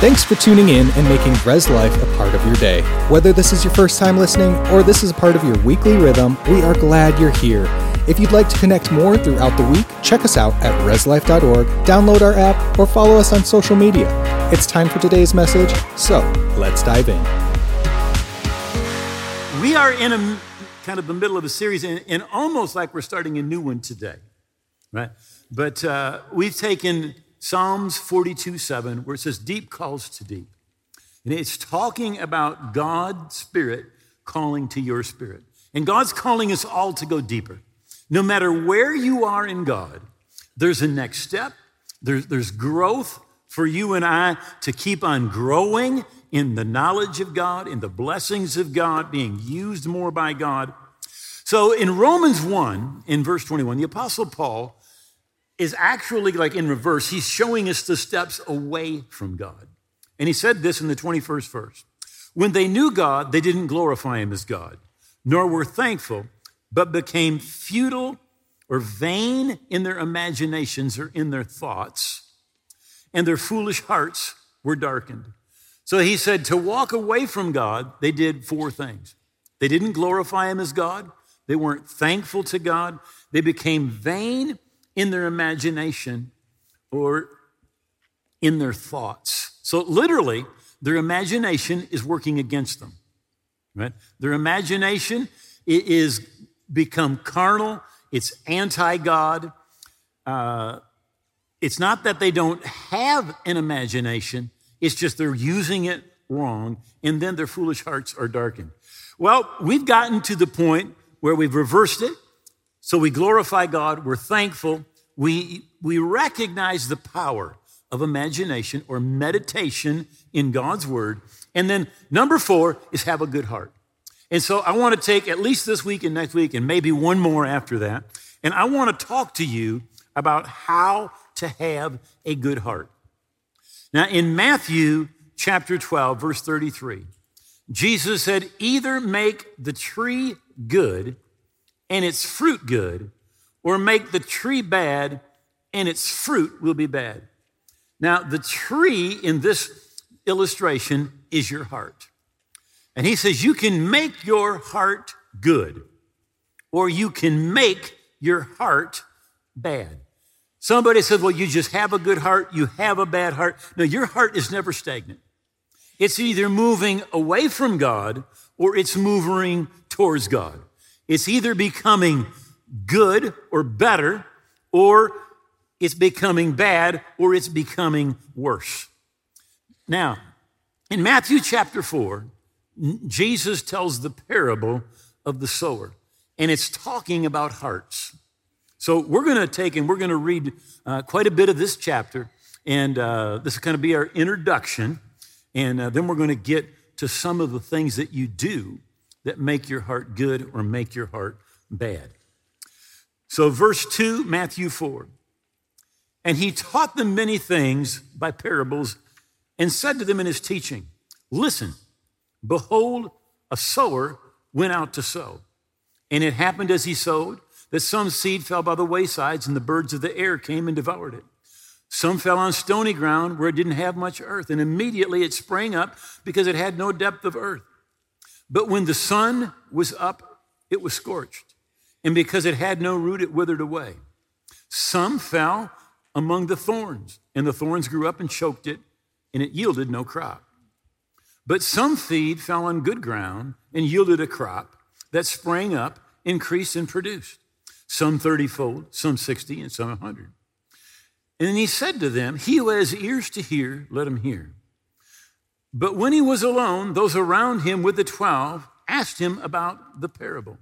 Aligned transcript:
Thanks 0.00 0.22
for 0.22 0.36
tuning 0.36 0.68
in 0.68 0.88
and 0.92 1.08
making 1.08 1.34
Res 1.44 1.68
Life 1.68 1.92
a 2.00 2.06
part 2.16 2.32
of 2.32 2.46
your 2.46 2.54
day. 2.54 2.82
Whether 3.08 3.32
this 3.32 3.52
is 3.52 3.64
your 3.64 3.74
first 3.74 3.98
time 3.98 4.16
listening 4.16 4.54
or 4.68 4.84
this 4.84 5.02
is 5.02 5.10
a 5.10 5.14
part 5.14 5.34
of 5.34 5.42
your 5.42 5.58
weekly 5.64 5.96
rhythm, 5.96 6.38
we 6.48 6.62
are 6.62 6.72
glad 6.72 7.18
you're 7.18 7.32
here. 7.32 7.64
If 8.06 8.20
you'd 8.20 8.30
like 8.30 8.48
to 8.50 8.58
connect 8.60 8.92
more 8.92 9.18
throughout 9.18 9.56
the 9.56 9.64
week, 9.64 9.86
check 10.00 10.24
us 10.24 10.36
out 10.36 10.54
at 10.62 10.72
reslife.org, 10.86 11.66
download 11.84 12.20
our 12.20 12.34
app, 12.34 12.78
or 12.78 12.86
follow 12.86 13.16
us 13.16 13.32
on 13.32 13.42
social 13.42 13.74
media. 13.74 14.06
It's 14.52 14.66
time 14.66 14.88
for 14.88 15.00
today's 15.00 15.34
message, 15.34 15.74
so 15.96 16.20
let's 16.56 16.84
dive 16.84 17.08
in. 17.08 17.20
We 19.60 19.74
are 19.74 19.92
in 19.92 20.12
a 20.12 20.38
kind 20.84 21.00
of 21.00 21.08
the 21.08 21.14
middle 21.14 21.36
of 21.36 21.42
a 21.42 21.48
series, 21.48 21.82
and, 21.82 22.04
and 22.06 22.24
almost 22.32 22.76
like 22.76 22.94
we're 22.94 23.00
starting 23.00 23.36
a 23.36 23.42
new 23.42 23.60
one 23.60 23.80
today, 23.80 24.18
right? 24.92 25.10
But 25.50 25.84
uh, 25.84 26.20
we've 26.32 26.54
taken 26.54 27.16
Psalms 27.38 27.96
42 27.96 28.58
7, 28.58 28.98
where 29.04 29.14
it 29.14 29.18
says, 29.18 29.38
Deep 29.38 29.70
calls 29.70 30.08
to 30.10 30.24
deep. 30.24 30.48
And 31.24 31.32
it's 31.34 31.56
talking 31.56 32.18
about 32.18 32.72
God's 32.72 33.36
Spirit 33.36 33.86
calling 34.24 34.68
to 34.68 34.80
your 34.80 35.02
spirit. 35.02 35.42
And 35.74 35.86
God's 35.86 36.12
calling 36.12 36.52
us 36.52 36.64
all 36.64 36.92
to 36.94 37.06
go 37.06 37.20
deeper. 37.20 37.60
No 38.10 38.22
matter 38.22 38.50
where 38.50 38.94
you 38.94 39.24
are 39.24 39.46
in 39.46 39.64
God, 39.64 40.00
there's 40.56 40.82
a 40.82 40.88
next 40.88 41.22
step, 41.22 41.52
there's, 42.00 42.26
there's 42.26 42.50
growth 42.50 43.20
for 43.48 43.66
you 43.66 43.94
and 43.94 44.04
I 44.04 44.36
to 44.62 44.72
keep 44.72 45.04
on 45.04 45.28
growing 45.28 46.04
in 46.30 46.54
the 46.54 46.64
knowledge 46.64 47.20
of 47.20 47.34
God, 47.34 47.66
in 47.68 47.80
the 47.80 47.88
blessings 47.88 48.56
of 48.56 48.72
God, 48.72 49.10
being 49.10 49.38
used 49.42 49.86
more 49.86 50.10
by 50.10 50.32
God. 50.32 50.72
So 51.44 51.72
in 51.72 51.96
Romans 51.96 52.42
1, 52.42 53.04
in 53.06 53.24
verse 53.24 53.44
21, 53.44 53.78
the 53.78 53.84
Apostle 53.84 54.26
Paul 54.26 54.77
is 55.58 55.74
actually 55.78 56.32
like 56.32 56.54
in 56.54 56.68
reverse. 56.68 57.10
He's 57.10 57.28
showing 57.28 57.68
us 57.68 57.82
the 57.82 57.96
steps 57.96 58.40
away 58.46 59.02
from 59.08 59.36
God. 59.36 59.68
And 60.18 60.28
he 60.28 60.32
said 60.32 60.62
this 60.62 60.80
in 60.80 60.88
the 60.88 60.96
21st 60.96 61.50
verse 61.50 61.84
When 62.34 62.52
they 62.52 62.68
knew 62.68 62.90
God, 62.90 63.32
they 63.32 63.40
didn't 63.40 63.66
glorify 63.66 64.18
him 64.18 64.32
as 64.32 64.44
God, 64.44 64.78
nor 65.24 65.46
were 65.46 65.64
thankful, 65.64 66.26
but 66.72 66.92
became 66.92 67.38
futile 67.38 68.18
or 68.68 68.78
vain 68.78 69.58
in 69.70 69.82
their 69.82 69.98
imaginations 69.98 70.98
or 70.98 71.10
in 71.14 71.30
their 71.30 71.44
thoughts, 71.44 72.22
and 73.14 73.26
their 73.26 73.36
foolish 73.36 73.82
hearts 73.82 74.34
were 74.62 74.76
darkened. 74.76 75.24
So 75.84 75.98
he 75.98 76.18
said 76.18 76.44
to 76.46 76.56
walk 76.56 76.92
away 76.92 77.24
from 77.24 77.52
God, 77.52 77.92
they 78.02 78.12
did 78.12 78.44
four 78.44 78.70
things. 78.70 79.14
They 79.58 79.68
didn't 79.68 79.92
glorify 79.92 80.50
him 80.50 80.60
as 80.60 80.72
God, 80.72 81.10
they 81.46 81.56
weren't 81.56 81.88
thankful 81.88 82.44
to 82.44 82.58
God, 82.58 82.98
they 83.32 83.40
became 83.40 83.88
vain 83.88 84.58
in 84.98 85.10
their 85.10 85.26
imagination 85.26 86.32
or 86.90 87.28
in 88.42 88.58
their 88.58 88.72
thoughts. 88.72 89.60
So, 89.62 89.80
literally, 89.82 90.44
their 90.82 90.96
imagination 90.96 91.86
is 91.92 92.02
working 92.02 92.40
against 92.40 92.80
them. 92.80 92.94
Right? 93.76 93.92
Their 94.18 94.32
imagination 94.32 95.28
is 95.66 96.26
become 96.72 97.16
carnal. 97.18 97.80
It's 98.10 98.32
anti-God. 98.48 99.52
Uh, 100.26 100.80
it's 101.60 101.78
not 101.78 102.02
that 102.02 102.18
they 102.18 102.32
don't 102.32 102.64
have 102.64 103.36
an 103.46 103.56
imagination. 103.56 104.50
It's 104.80 104.96
just 104.96 105.16
they're 105.16 105.32
using 105.32 105.84
it 105.84 106.02
wrong, 106.28 106.78
and 107.04 107.22
then 107.22 107.36
their 107.36 107.46
foolish 107.46 107.84
hearts 107.84 108.16
are 108.18 108.26
darkened. 108.26 108.72
Well, 109.16 109.48
we've 109.60 109.84
gotten 109.84 110.22
to 110.22 110.34
the 110.34 110.48
point 110.48 110.96
where 111.20 111.36
we've 111.36 111.54
reversed 111.54 112.02
it. 112.02 112.12
So 112.80 112.96
we 112.96 113.10
glorify 113.10 113.66
God, 113.66 114.06
we're 114.06 114.16
thankful, 114.16 114.86
we, 115.18 115.62
we 115.82 115.98
recognize 115.98 116.86
the 116.86 116.96
power 116.96 117.56
of 117.90 118.00
imagination 118.00 118.84
or 118.86 119.00
meditation 119.00 120.06
in 120.32 120.52
God's 120.52 120.86
word. 120.86 121.20
And 121.54 121.68
then 121.68 121.88
number 122.08 122.38
four 122.38 122.78
is 122.92 123.02
have 123.02 123.20
a 123.20 123.26
good 123.26 123.46
heart. 123.46 123.72
And 124.30 124.42
so 124.42 124.60
I 124.60 124.72
want 124.72 124.94
to 124.94 125.00
take 125.00 125.26
at 125.26 125.40
least 125.40 125.66
this 125.66 125.84
week 125.84 126.04
and 126.04 126.14
next 126.14 126.34
week 126.34 126.54
and 126.54 126.66
maybe 126.66 126.92
one 126.92 127.18
more 127.18 127.44
after 127.44 127.80
that. 127.80 128.04
And 128.44 128.54
I 128.54 128.64
want 128.64 128.96
to 128.98 129.06
talk 129.06 129.34
to 129.34 129.44
you 129.44 129.82
about 130.14 130.46
how 130.46 131.10
to 131.36 131.48
have 131.48 131.98
a 132.24 132.36
good 132.36 132.58
heart. 132.58 132.88
Now, 133.92 134.06
in 134.06 134.36
Matthew 134.36 135.08
chapter 135.36 135.78
12, 135.78 136.20
verse 136.20 136.42
33, 136.42 137.06
Jesus 137.72 138.22
said, 138.22 138.50
Either 138.60 139.00
make 139.00 139.46
the 139.58 139.72
tree 139.72 140.36
good 140.68 141.16
and 141.90 142.04
its 142.04 142.24
fruit 142.24 142.66
good, 142.66 143.10
or 143.68 143.76
make 143.76 144.12
the 144.12 144.18
tree 144.18 144.62
bad 144.62 145.20
and 145.74 145.90
its 145.90 146.10
fruit 146.10 146.62
will 146.62 146.72
be 146.72 146.86
bad. 146.86 147.28
Now, 148.00 148.22
the 148.22 148.38
tree 148.38 149.12
in 149.22 149.42
this 149.42 150.00
illustration 150.26 151.12
is 151.30 151.50
your 151.50 151.64
heart. 151.64 152.08
And 152.96 153.06
he 153.06 153.14
says, 153.14 153.44
You 153.44 153.52
can 153.52 153.90
make 153.90 154.24
your 154.24 154.56
heart 154.56 155.12
good, 155.38 155.82
or 156.72 156.88
you 156.88 157.10
can 157.10 157.52
make 157.52 157.94
your 158.20 158.40
heart 158.40 159.02
bad. 159.54 160.00
Somebody 160.60 161.02
said, 161.02 161.20
Well, 161.20 161.30
you 161.30 161.46
just 161.46 161.72
have 161.72 161.92
a 161.92 161.98
good 161.98 162.18
heart, 162.18 162.54
you 162.54 162.66
have 162.78 162.98
a 162.98 163.04
bad 163.04 163.34
heart. 163.34 163.58
No, 163.76 163.84
your 163.84 164.06
heart 164.06 164.34
is 164.34 164.50
never 164.50 164.72
stagnant. 164.72 165.20
It's 165.98 166.18
either 166.18 166.48
moving 166.48 167.02
away 167.12 167.48
from 167.48 167.76
God 167.76 168.24
or 168.56 168.74
it's 168.74 168.96
moving 168.96 169.68
towards 169.90 170.26
God. 170.26 170.58
It's 171.06 171.28
either 171.28 171.54
becoming 171.54 172.28
good 172.86 173.34
or 173.50 173.62
better, 173.62 174.24
or 174.72 175.12
it's 175.80 175.94
becoming 175.94 176.52
bad, 176.52 177.02
or 177.18 177.34
it's 177.34 177.48
becoming 177.48 178.16
worse. 178.34 178.88
Now, 179.86 180.18
in 180.90 181.02
Matthew 181.02 181.40
chapter 181.40 181.82
4, 181.82 182.26
Jesus 183.06 183.62
tells 183.62 184.00
the 184.00 184.10
parable 184.10 184.82
of 185.24 185.40
the 185.40 185.46
sower, 185.46 185.92
and 186.36 186.50
it's 186.50 186.68
talking 186.68 187.26
about 187.26 187.52
hearts. 187.52 188.16
So 188.78 189.00
we're 189.00 189.24
going 189.24 189.36
to 189.36 189.48
take 189.48 189.76
and 189.76 189.88
we're 189.88 189.96
going 189.96 190.10
to 190.10 190.16
read 190.16 190.52
uh, 190.86 191.02
quite 191.02 191.26
a 191.26 191.30
bit 191.30 191.48
of 191.48 191.58
this 191.58 191.76
chapter, 191.76 192.30
and 192.64 192.98
uh, 192.98 193.38
this 193.38 193.54
is 193.54 193.60
going 193.60 193.74
to 193.74 193.82
be 193.82 193.94
our 193.94 194.06
introduction, 194.14 195.00
and 195.54 195.80
uh, 195.80 195.90
then 195.90 196.06
we're 196.06 196.14
going 196.14 196.28
to 196.28 196.34
get 196.34 196.66
to 196.98 197.08
some 197.08 197.40
of 197.40 197.50
the 197.50 197.60
things 197.60 197.96
that 197.96 198.12
you 198.12 198.26
do 198.26 198.78
that 199.24 199.38
make 199.38 199.68
your 199.68 199.80
heart 199.80 200.14
good 200.14 200.50
or 200.52 200.62
make 200.62 200.94
your 200.94 201.06
heart 201.06 201.38
bad. 201.70 202.10
So, 203.28 203.50
verse 203.50 203.84
2, 203.84 204.24
Matthew 204.24 204.70
4. 204.70 205.06
And 206.24 206.38
he 206.38 206.50
taught 206.50 206.96
them 206.96 207.14
many 207.14 207.38
things 207.38 208.00
by 208.00 208.30
parables 208.30 208.96
and 209.58 209.70
said 209.70 209.98
to 209.98 210.04
them 210.04 210.18
in 210.18 210.26
his 210.26 210.40
teaching, 210.40 210.88
Listen, 211.30 211.74
behold, 212.46 213.10
a 213.50 213.56
sower 213.56 214.18
went 214.52 214.72
out 214.72 214.94
to 214.94 215.02
sow. 215.02 215.40
And 216.10 216.24
it 216.24 216.34
happened 216.34 216.70
as 216.70 216.84
he 216.84 216.94
sowed 216.94 217.40
that 217.70 217.80
some 217.80 218.08
seed 218.08 218.44
fell 218.44 218.62
by 218.62 218.74
the 218.74 218.86
waysides, 218.86 219.46
and 219.46 219.54
the 219.54 219.60
birds 219.60 219.92
of 219.92 220.00
the 220.00 220.16
air 220.16 220.38
came 220.38 220.66
and 220.66 220.74
devoured 220.74 221.12
it. 221.12 221.24
Some 221.90 222.18
fell 222.18 222.38
on 222.38 222.52
stony 222.54 222.94
ground 222.94 223.38
where 223.38 223.48
it 223.50 223.56
didn't 223.56 223.72
have 223.72 223.96
much 223.96 224.22
earth, 224.24 224.48
and 224.48 224.60
immediately 224.60 225.22
it 225.22 225.34
sprang 225.34 225.74
up 225.74 225.96
because 226.24 226.46
it 226.46 226.54
had 226.54 226.78
no 226.78 226.92
depth 226.92 227.26
of 227.26 227.36
earth. 227.36 227.62
But 228.48 228.68
when 228.68 228.86
the 228.86 228.94
sun 228.94 229.52
was 229.70 229.92
up, 229.98 230.22
it 230.70 230.80
was 230.80 230.94
scorched 230.94 231.47
and 232.04 232.14
because 232.14 232.44
it 232.44 232.54
had 232.54 232.80
no 232.80 232.96
root, 232.96 233.22
it 233.22 233.32
withered 233.32 233.60
away. 233.60 233.94
Some 234.68 235.18
fell 235.18 235.70
among 236.14 236.46
the 236.46 236.56
thorns, 236.56 237.20
and 237.34 237.46
the 237.46 237.52
thorns 237.52 237.88
grew 237.88 238.08
up 238.08 238.20
and 238.20 238.30
choked 238.30 238.66
it, 238.66 238.80
and 239.32 239.42
it 239.42 239.52
yielded 239.52 239.90
no 239.90 240.04
crop. 240.04 240.44
But 241.46 241.62
some 241.62 241.96
seed 241.96 242.40
fell 242.40 242.64
on 242.66 242.82
good 242.82 243.00
ground 243.00 243.54
and 243.72 243.86
yielded 243.86 244.20
a 244.20 244.26
crop 244.26 244.76
that 245.12 245.26
sprang 245.26 245.74
up, 245.74 245.98
increased, 246.24 246.76
and 246.76 246.88
produced. 246.88 247.38
Some 247.86 248.18
thirtyfold, 248.18 248.94
some 248.94 249.16
sixty, 249.16 249.60
and 249.62 249.72
some 249.72 249.90
a 249.90 249.96
hundred. 249.96 250.32
And 251.40 251.48
then 251.48 251.56
he 251.56 251.66
said 251.66 252.00
to 252.00 252.10
them, 252.10 252.36
He 252.36 252.56
who 252.56 252.68
has 252.68 252.94
ears 252.94 253.30
to 253.30 253.42
hear, 253.42 253.86
let 253.90 254.06
him 254.06 254.18
hear. 254.18 254.54
But 255.72 255.96
when 255.96 256.12
he 256.12 256.20
was 256.20 256.42
alone, 256.42 256.92
those 256.92 257.16
around 257.16 257.60
him 257.60 257.82
with 257.82 257.96
the 257.96 258.04
twelve 258.04 258.68
asked 258.86 259.18
him 259.18 259.38
about 259.38 260.00
the 260.00 260.08
parable. 260.08 260.58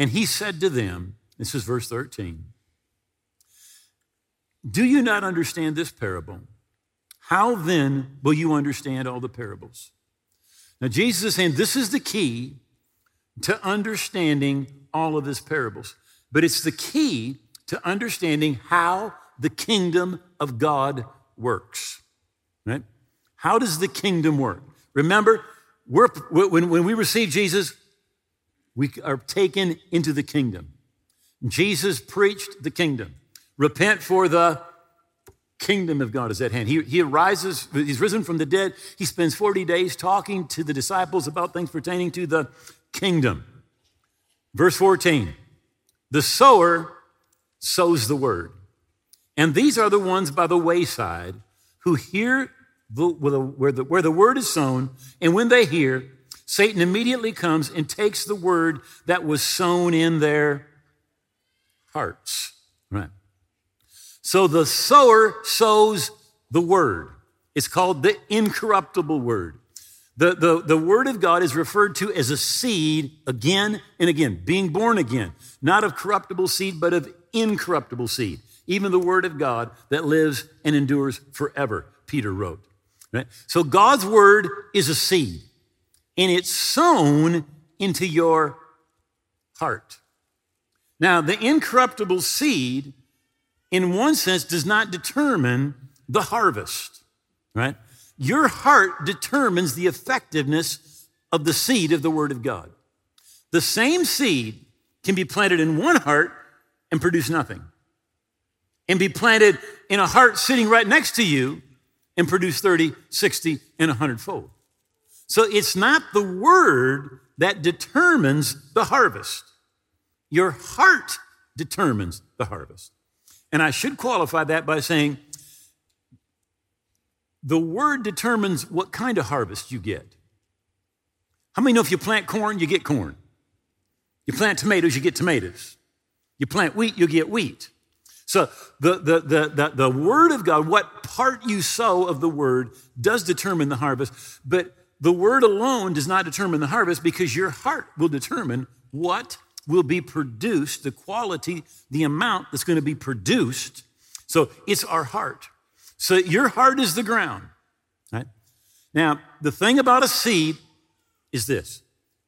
And 0.00 0.12
he 0.12 0.24
said 0.24 0.60
to 0.60 0.70
them, 0.70 1.16
this 1.36 1.54
is 1.54 1.62
verse 1.62 1.86
13, 1.86 2.42
Do 4.68 4.82
you 4.82 5.02
not 5.02 5.24
understand 5.24 5.76
this 5.76 5.90
parable? 5.90 6.40
How 7.28 7.54
then 7.54 8.16
will 8.22 8.32
you 8.32 8.54
understand 8.54 9.06
all 9.06 9.20
the 9.20 9.28
parables? 9.28 9.90
Now, 10.80 10.88
Jesus 10.88 11.22
is 11.22 11.34
saying 11.34 11.52
this 11.56 11.76
is 11.76 11.90
the 11.90 12.00
key 12.00 12.56
to 13.42 13.62
understanding 13.62 14.68
all 14.94 15.18
of 15.18 15.26
his 15.26 15.38
parables, 15.38 15.96
but 16.32 16.44
it's 16.44 16.62
the 16.62 16.72
key 16.72 17.36
to 17.66 17.86
understanding 17.86 18.54
how 18.54 19.12
the 19.38 19.50
kingdom 19.50 20.22
of 20.40 20.58
God 20.58 21.04
works. 21.36 22.00
Right? 22.64 22.84
How 23.36 23.58
does 23.58 23.80
the 23.80 23.88
kingdom 23.88 24.38
work? 24.38 24.62
Remember, 24.94 25.44
when, 25.86 26.70
when 26.70 26.84
we 26.84 26.94
receive 26.94 27.28
Jesus, 27.28 27.74
we 28.74 28.90
are 29.04 29.16
taken 29.16 29.78
into 29.90 30.12
the 30.12 30.22
kingdom. 30.22 30.74
Jesus 31.46 32.00
preached 32.00 32.62
the 32.62 32.70
kingdom. 32.70 33.14
Repent 33.56 34.02
for 34.02 34.28
the 34.28 34.60
kingdom 35.58 36.00
of 36.00 36.12
God 36.12 36.30
is 36.30 36.40
at 36.40 36.52
hand. 36.52 36.68
He, 36.68 36.82
he 36.82 37.02
arises, 37.02 37.68
he's 37.72 38.00
risen 38.00 38.24
from 38.24 38.38
the 38.38 38.46
dead. 38.46 38.74
He 38.96 39.04
spends 39.04 39.34
40 39.34 39.64
days 39.64 39.94
talking 39.94 40.48
to 40.48 40.64
the 40.64 40.72
disciples 40.72 41.26
about 41.26 41.52
things 41.52 41.70
pertaining 41.70 42.10
to 42.12 42.26
the 42.26 42.48
kingdom. 42.92 43.44
Verse 44.54 44.76
14 44.76 45.34
the 46.10 46.22
sower 46.22 46.92
sows 47.60 48.08
the 48.08 48.16
word. 48.16 48.52
And 49.36 49.54
these 49.54 49.78
are 49.78 49.88
the 49.88 49.98
ones 49.98 50.30
by 50.30 50.46
the 50.46 50.58
wayside 50.58 51.36
who 51.84 51.94
hear 51.94 52.50
the, 52.90 53.08
where, 53.08 53.70
the, 53.72 53.84
where 53.84 54.02
the 54.02 54.10
word 54.10 54.36
is 54.36 54.52
sown, 54.52 54.90
and 55.20 55.34
when 55.34 55.48
they 55.48 55.64
hear, 55.64 56.10
Satan 56.50 56.82
immediately 56.82 57.30
comes 57.30 57.70
and 57.70 57.88
takes 57.88 58.24
the 58.24 58.34
word 58.34 58.80
that 59.06 59.24
was 59.24 59.40
sown 59.40 59.94
in 59.94 60.18
their 60.18 60.66
hearts. 61.92 62.54
Right. 62.90 63.10
So 64.20 64.48
the 64.48 64.66
sower 64.66 65.36
sows 65.44 66.10
the 66.50 66.60
word. 66.60 67.10
It's 67.54 67.68
called 67.68 68.02
the 68.02 68.16
incorruptible 68.28 69.20
word. 69.20 69.60
The, 70.16 70.34
the, 70.34 70.60
the 70.60 70.76
word 70.76 71.06
of 71.06 71.20
God 71.20 71.44
is 71.44 71.54
referred 71.54 71.94
to 71.96 72.12
as 72.12 72.30
a 72.30 72.36
seed 72.36 73.12
again 73.28 73.80
and 74.00 74.10
again, 74.10 74.42
being 74.44 74.70
born 74.70 74.98
again, 74.98 75.34
not 75.62 75.84
of 75.84 75.94
corruptible 75.94 76.48
seed, 76.48 76.80
but 76.80 76.92
of 76.92 77.14
incorruptible 77.32 78.08
seed. 78.08 78.40
Even 78.66 78.90
the 78.90 78.98
word 78.98 79.24
of 79.24 79.38
God 79.38 79.70
that 79.90 80.04
lives 80.04 80.48
and 80.64 80.74
endures 80.74 81.20
forever, 81.30 81.86
Peter 82.06 82.32
wrote. 82.32 82.58
Right? 83.12 83.28
So 83.46 83.62
God's 83.62 84.04
word 84.04 84.48
is 84.74 84.88
a 84.88 84.96
seed, 84.96 85.42
and 86.16 86.30
it's 86.30 86.50
sown 86.50 87.44
into 87.78 88.06
your 88.06 88.58
heart. 89.56 89.98
Now, 90.98 91.20
the 91.20 91.38
incorruptible 91.38 92.20
seed, 92.20 92.92
in 93.70 93.94
one 93.94 94.14
sense, 94.14 94.44
does 94.44 94.66
not 94.66 94.90
determine 94.90 95.74
the 96.08 96.22
harvest, 96.22 97.04
right? 97.54 97.76
Your 98.18 98.48
heart 98.48 99.06
determines 99.06 99.74
the 99.74 99.86
effectiveness 99.86 101.06
of 101.32 101.44
the 101.44 101.54
seed 101.54 101.92
of 101.92 102.02
the 102.02 102.10
Word 102.10 102.32
of 102.32 102.42
God. 102.42 102.70
The 103.50 103.60
same 103.60 104.04
seed 104.04 104.66
can 105.02 105.14
be 105.14 105.24
planted 105.24 105.60
in 105.60 105.78
one 105.78 105.96
heart 105.96 106.32
and 106.92 107.00
produce 107.00 107.30
nothing, 107.30 107.62
and 108.88 108.98
be 108.98 109.08
planted 109.08 109.58
in 109.88 110.00
a 110.00 110.06
heart 110.06 110.38
sitting 110.38 110.68
right 110.68 110.86
next 110.86 111.16
to 111.16 111.24
you 111.24 111.62
and 112.16 112.28
produce 112.28 112.60
30, 112.60 112.92
60, 113.08 113.58
and 113.78 113.88
100 113.88 114.20
fold. 114.20 114.50
So 115.30 115.44
it's 115.44 115.76
not 115.76 116.02
the 116.12 116.24
Word 116.24 117.20
that 117.38 117.62
determines 117.62 118.72
the 118.72 118.86
harvest. 118.86 119.44
Your 120.28 120.50
heart 120.50 121.12
determines 121.56 122.20
the 122.36 122.46
harvest. 122.46 122.90
And 123.52 123.62
I 123.62 123.70
should 123.70 123.96
qualify 123.96 124.42
that 124.44 124.66
by 124.66 124.80
saying 124.80 125.18
the 127.44 127.58
word 127.58 128.02
determines 128.02 128.68
what 128.68 128.90
kind 128.92 129.18
of 129.18 129.26
harvest 129.26 129.70
you 129.70 129.78
get. 129.78 130.16
How 131.52 131.62
many 131.62 131.74
know 131.74 131.80
if 131.80 131.92
you 131.92 131.98
plant 131.98 132.26
corn, 132.26 132.58
you 132.58 132.66
get 132.66 132.82
corn? 132.82 133.16
You 134.26 134.34
plant 134.34 134.58
tomatoes, 134.58 134.96
you 134.96 135.00
get 135.00 135.14
tomatoes. 135.14 135.76
You 136.38 136.46
plant 136.46 136.74
wheat, 136.74 136.98
you 136.98 137.06
get 137.06 137.30
wheat. 137.30 137.70
So 138.26 138.48
the, 138.80 138.98
the, 138.98 139.20
the, 139.20 139.48
the, 139.48 139.72
the 139.74 139.90
word 139.90 140.32
of 140.32 140.44
God, 140.44 140.66
what 140.66 141.02
part 141.02 141.46
you 141.46 141.62
sow 141.62 142.06
of 142.06 142.20
the 142.20 142.28
word, 142.28 142.70
does 143.00 143.22
determine 143.22 143.68
the 143.68 143.76
harvest, 143.76 144.12
but 144.44 144.76
the 145.00 145.12
word 145.12 145.42
alone 145.42 145.92
does 145.94 146.06
not 146.06 146.24
determine 146.24 146.60
the 146.60 146.66
harvest 146.66 147.02
because 147.02 147.34
your 147.34 147.50
heart 147.50 147.86
will 147.96 148.08
determine 148.08 148.66
what 148.90 149.38
will 149.66 149.82
be 149.82 150.00
produced, 150.00 150.82
the 150.82 150.90
quality, 150.90 151.64
the 151.90 152.02
amount 152.02 152.48
that's 152.50 152.64
going 152.64 152.76
to 152.76 152.82
be 152.82 152.94
produced. 152.94 153.84
So 154.26 154.50
it's 154.66 154.84
our 154.84 155.04
heart. 155.04 155.48
So 155.96 156.16
your 156.16 156.48
heart 156.48 156.80
is 156.80 156.94
the 156.94 157.02
ground. 157.02 157.44
Right? 158.12 158.26
Now, 158.92 159.20
the 159.40 159.52
thing 159.52 159.78
about 159.78 160.02
a 160.02 160.08
seed 160.08 160.56
is 161.32 161.46
this 161.46 161.82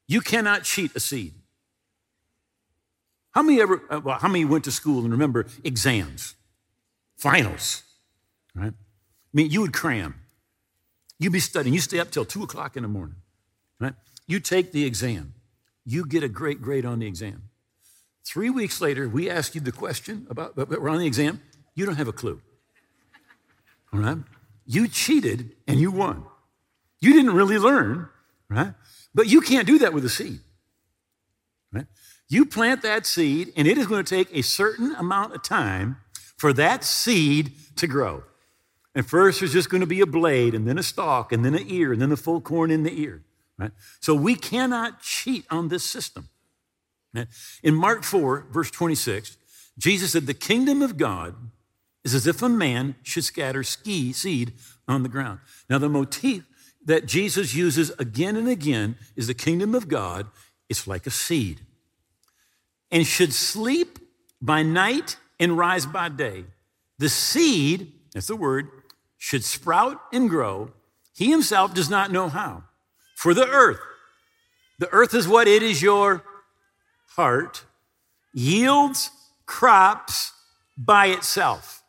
you 0.06 0.20
cannot 0.20 0.64
cheat 0.64 0.94
a 0.94 1.00
seed. 1.00 1.34
How 3.32 3.42
many 3.42 3.60
ever, 3.62 3.82
uh, 3.90 4.00
well, 4.00 4.18
how 4.18 4.28
many 4.28 4.44
went 4.44 4.64
to 4.64 4.70
school 4.70 5.02
and 5.02 5.10
remember 5.10 5.46
exams, 5.64 6.34
finals, 7.16 7.82
right? 8.54 8.74
I 8.74 9.32
mean, 9.32 9.50
you 9.50 9.62
would 9.62 9.72
cram. 9.72 10.21
You'd 11.22 11.32
be 11.32 11.40
studying. 11.40 11.74
You 11.74 11.80
stay 11.80 12.00
up 12.00 12.10
till 12.10 12.24
two 12.24 12.42
o'clock 12.42 12.76
in 12.76 12.82
the 12.82 12.88
morning, 12.88 13.16
right? 13.78 13.94
You 14.26 14.40
take 14.40 14.72
the 14.72 14.84
exam 14.84 15.34
you 15.84 16.06
get 16.06 16.22
a 16.22 16.28
great 16.28 16.62
grade 16.62 16.84
on 16.84 17.00
the 17.00 17.06
exam. 17.06 17.48
Three 18.24 18.50
weeks 18.50 18.80
later, 18.80 19.08
we 19.08 19.28
ask 19.28 19.54
you 19.54 19.60
the 19.60 19.72
question 19.72 20.26
about, 20.30 20.54
but 20.54 20.68
we're 20.68 20.88
on 20.88 20.98
the 20.98 21.06
exam, 21.06 21.40
you 21.74 21.84
don't 21.84 21.96
have 21.96 22.08
a 22.08 22.12
clue. 22.12 22.40
All 23.92 24.00
right? 24.00 24.18
You 24.64 24.86
cheated 24.86 25.56
and 25.66 25.80
you 25.80 25.90
won. 25.90 26.24
You 27.00 27.12
didn't 27.12 27.34
really 27.34 27.58
learn, 27.58 28.08
right? 28.48 28.74
But 29.14 29.26
you 29.26 29.40
can't 29.40 29.66
do 29.66 29.78
that 29.80 29.92
with 29.92 30.04
a 30.04 30.08
seed. 30.08 30.38
Right? 31.72 31.86
You 32.28 32.46
plant 32.46 32.82
that 32.82 33.06
seed, 33.06 33.52
and 33.56 33.66
it 33.66 33.76
is 33.76 33.86
going 33.86 34.04
to 34.04 34.14
take 34.14 34.34
a 34.34 34.42
certain 34.42 34.94
amount 34.94 35.34
of 35.34 35.42
time 35.42 35.96
for 36.36 36.52
that 36.52 36.84
seed 36.84 37.52
to 37.76 37.86
grow. 37.86 38.22
And 38.94 39.06
first, 39.06 39.40
there's 39.40 39.52
just 39.52 39.70
going 39.70 39.80
to 39.80 39.86
be 39.86 40.00
a 40.00 40.06
blade, 40.06 40.54
and 40.54 40.66
then 40.66 40.78
a 40.78 40.82
stalk, 40.82 41.32
and 41.32 41.44
then 41.44 41.54
an 41.54 41.64
ear, 41.66 41.92
and 41.92 42.02
then 42.02 42.10
the 42.10 42.16
full 42.16 42.40
corn 42.40 42.70
in 42.70 42.82
the 42.82 43.00
ear. 43.00 43.22
Right? 43.58 43.70
So 44.00 44.14
we 44.14 44.34
cannot 44.34 45.02
cheat 45.02 45.46
on 45.50 45.68
this 45.68 45.84
system. 45.84 46.28
In 47.62 47.74
Mark 47.74 48.04
4, 48.04 48.46
verse 48.50 48.70
26, 48.70 49.36
Jesus 49.78 50.12
said, 50.12 50.26
The 50.26 50.34
kingdom 50.34 50.82
of 50.82 50.96
God 50.96 51.34
is 52.04 52.14
as 52.14 52.26
if 52.26 52.42
a 52.42 52.48
man 52.48 52.96
should 53.02 53.24
scatter 53.24 53.62
ski 53.62 54.12
seed 54.12 54.52
on 54.88 55.02
the 55.02 55.08
ground. 55.08 55.40
Now, 55.68 55.78
the 55.78 55.88
motif 55.88 56.44
that 56.84 57.06
Jesus 57.06 57.54
uses 57.54 57.90
again 57.98 58.36
and 58.36 58.48
again 58.48 58.96
is 59.14 59.26
the 59.26 59.34
kingdom 59.34 59.74
of 59.74 59.88
God. 59.88 60.26
It's 60.68 60.86
like 60.86 61.06
a 61.06 61.10
seed 61.10 61.60
and 62.92 63.06
should 63.06 63.32
sleep 63.32 63.98
by 64.40 64.62
night 64.62 65.16
and 65.40 65.56
rise 65.56 65.86
by 65.86 66.10
day. 66.10 66.44
The 66.98 67.08
seed, 67.08 67.92
that's 68.12 68.28
the 68.28 68.36
word, 68.36 68.68
should 69.22 69.44
sprout 69.44 70.02
and 70.12 70.28
grow. 70.28 70.72
He 71.14 71.30
himself 71.30 71.72
does 71.72 71.88
not 71.88 72.10
know 72.10 72.28
how 72.28 72.64
for 73.14 73.32
the 73.32 73.46
earth. 73.46 73.78
The 74.80 74.92
earth 74.92 75.14
is 75.14 75.28
what 75.28 75.46
it 75.46 75.62
is 75.62 75.80
your 75.80 76.24
heart, 77.10 77.64
yields 78.34 79.12
crops 79.46 80.32
by 80.76 81.06
itself. 81.06 81.84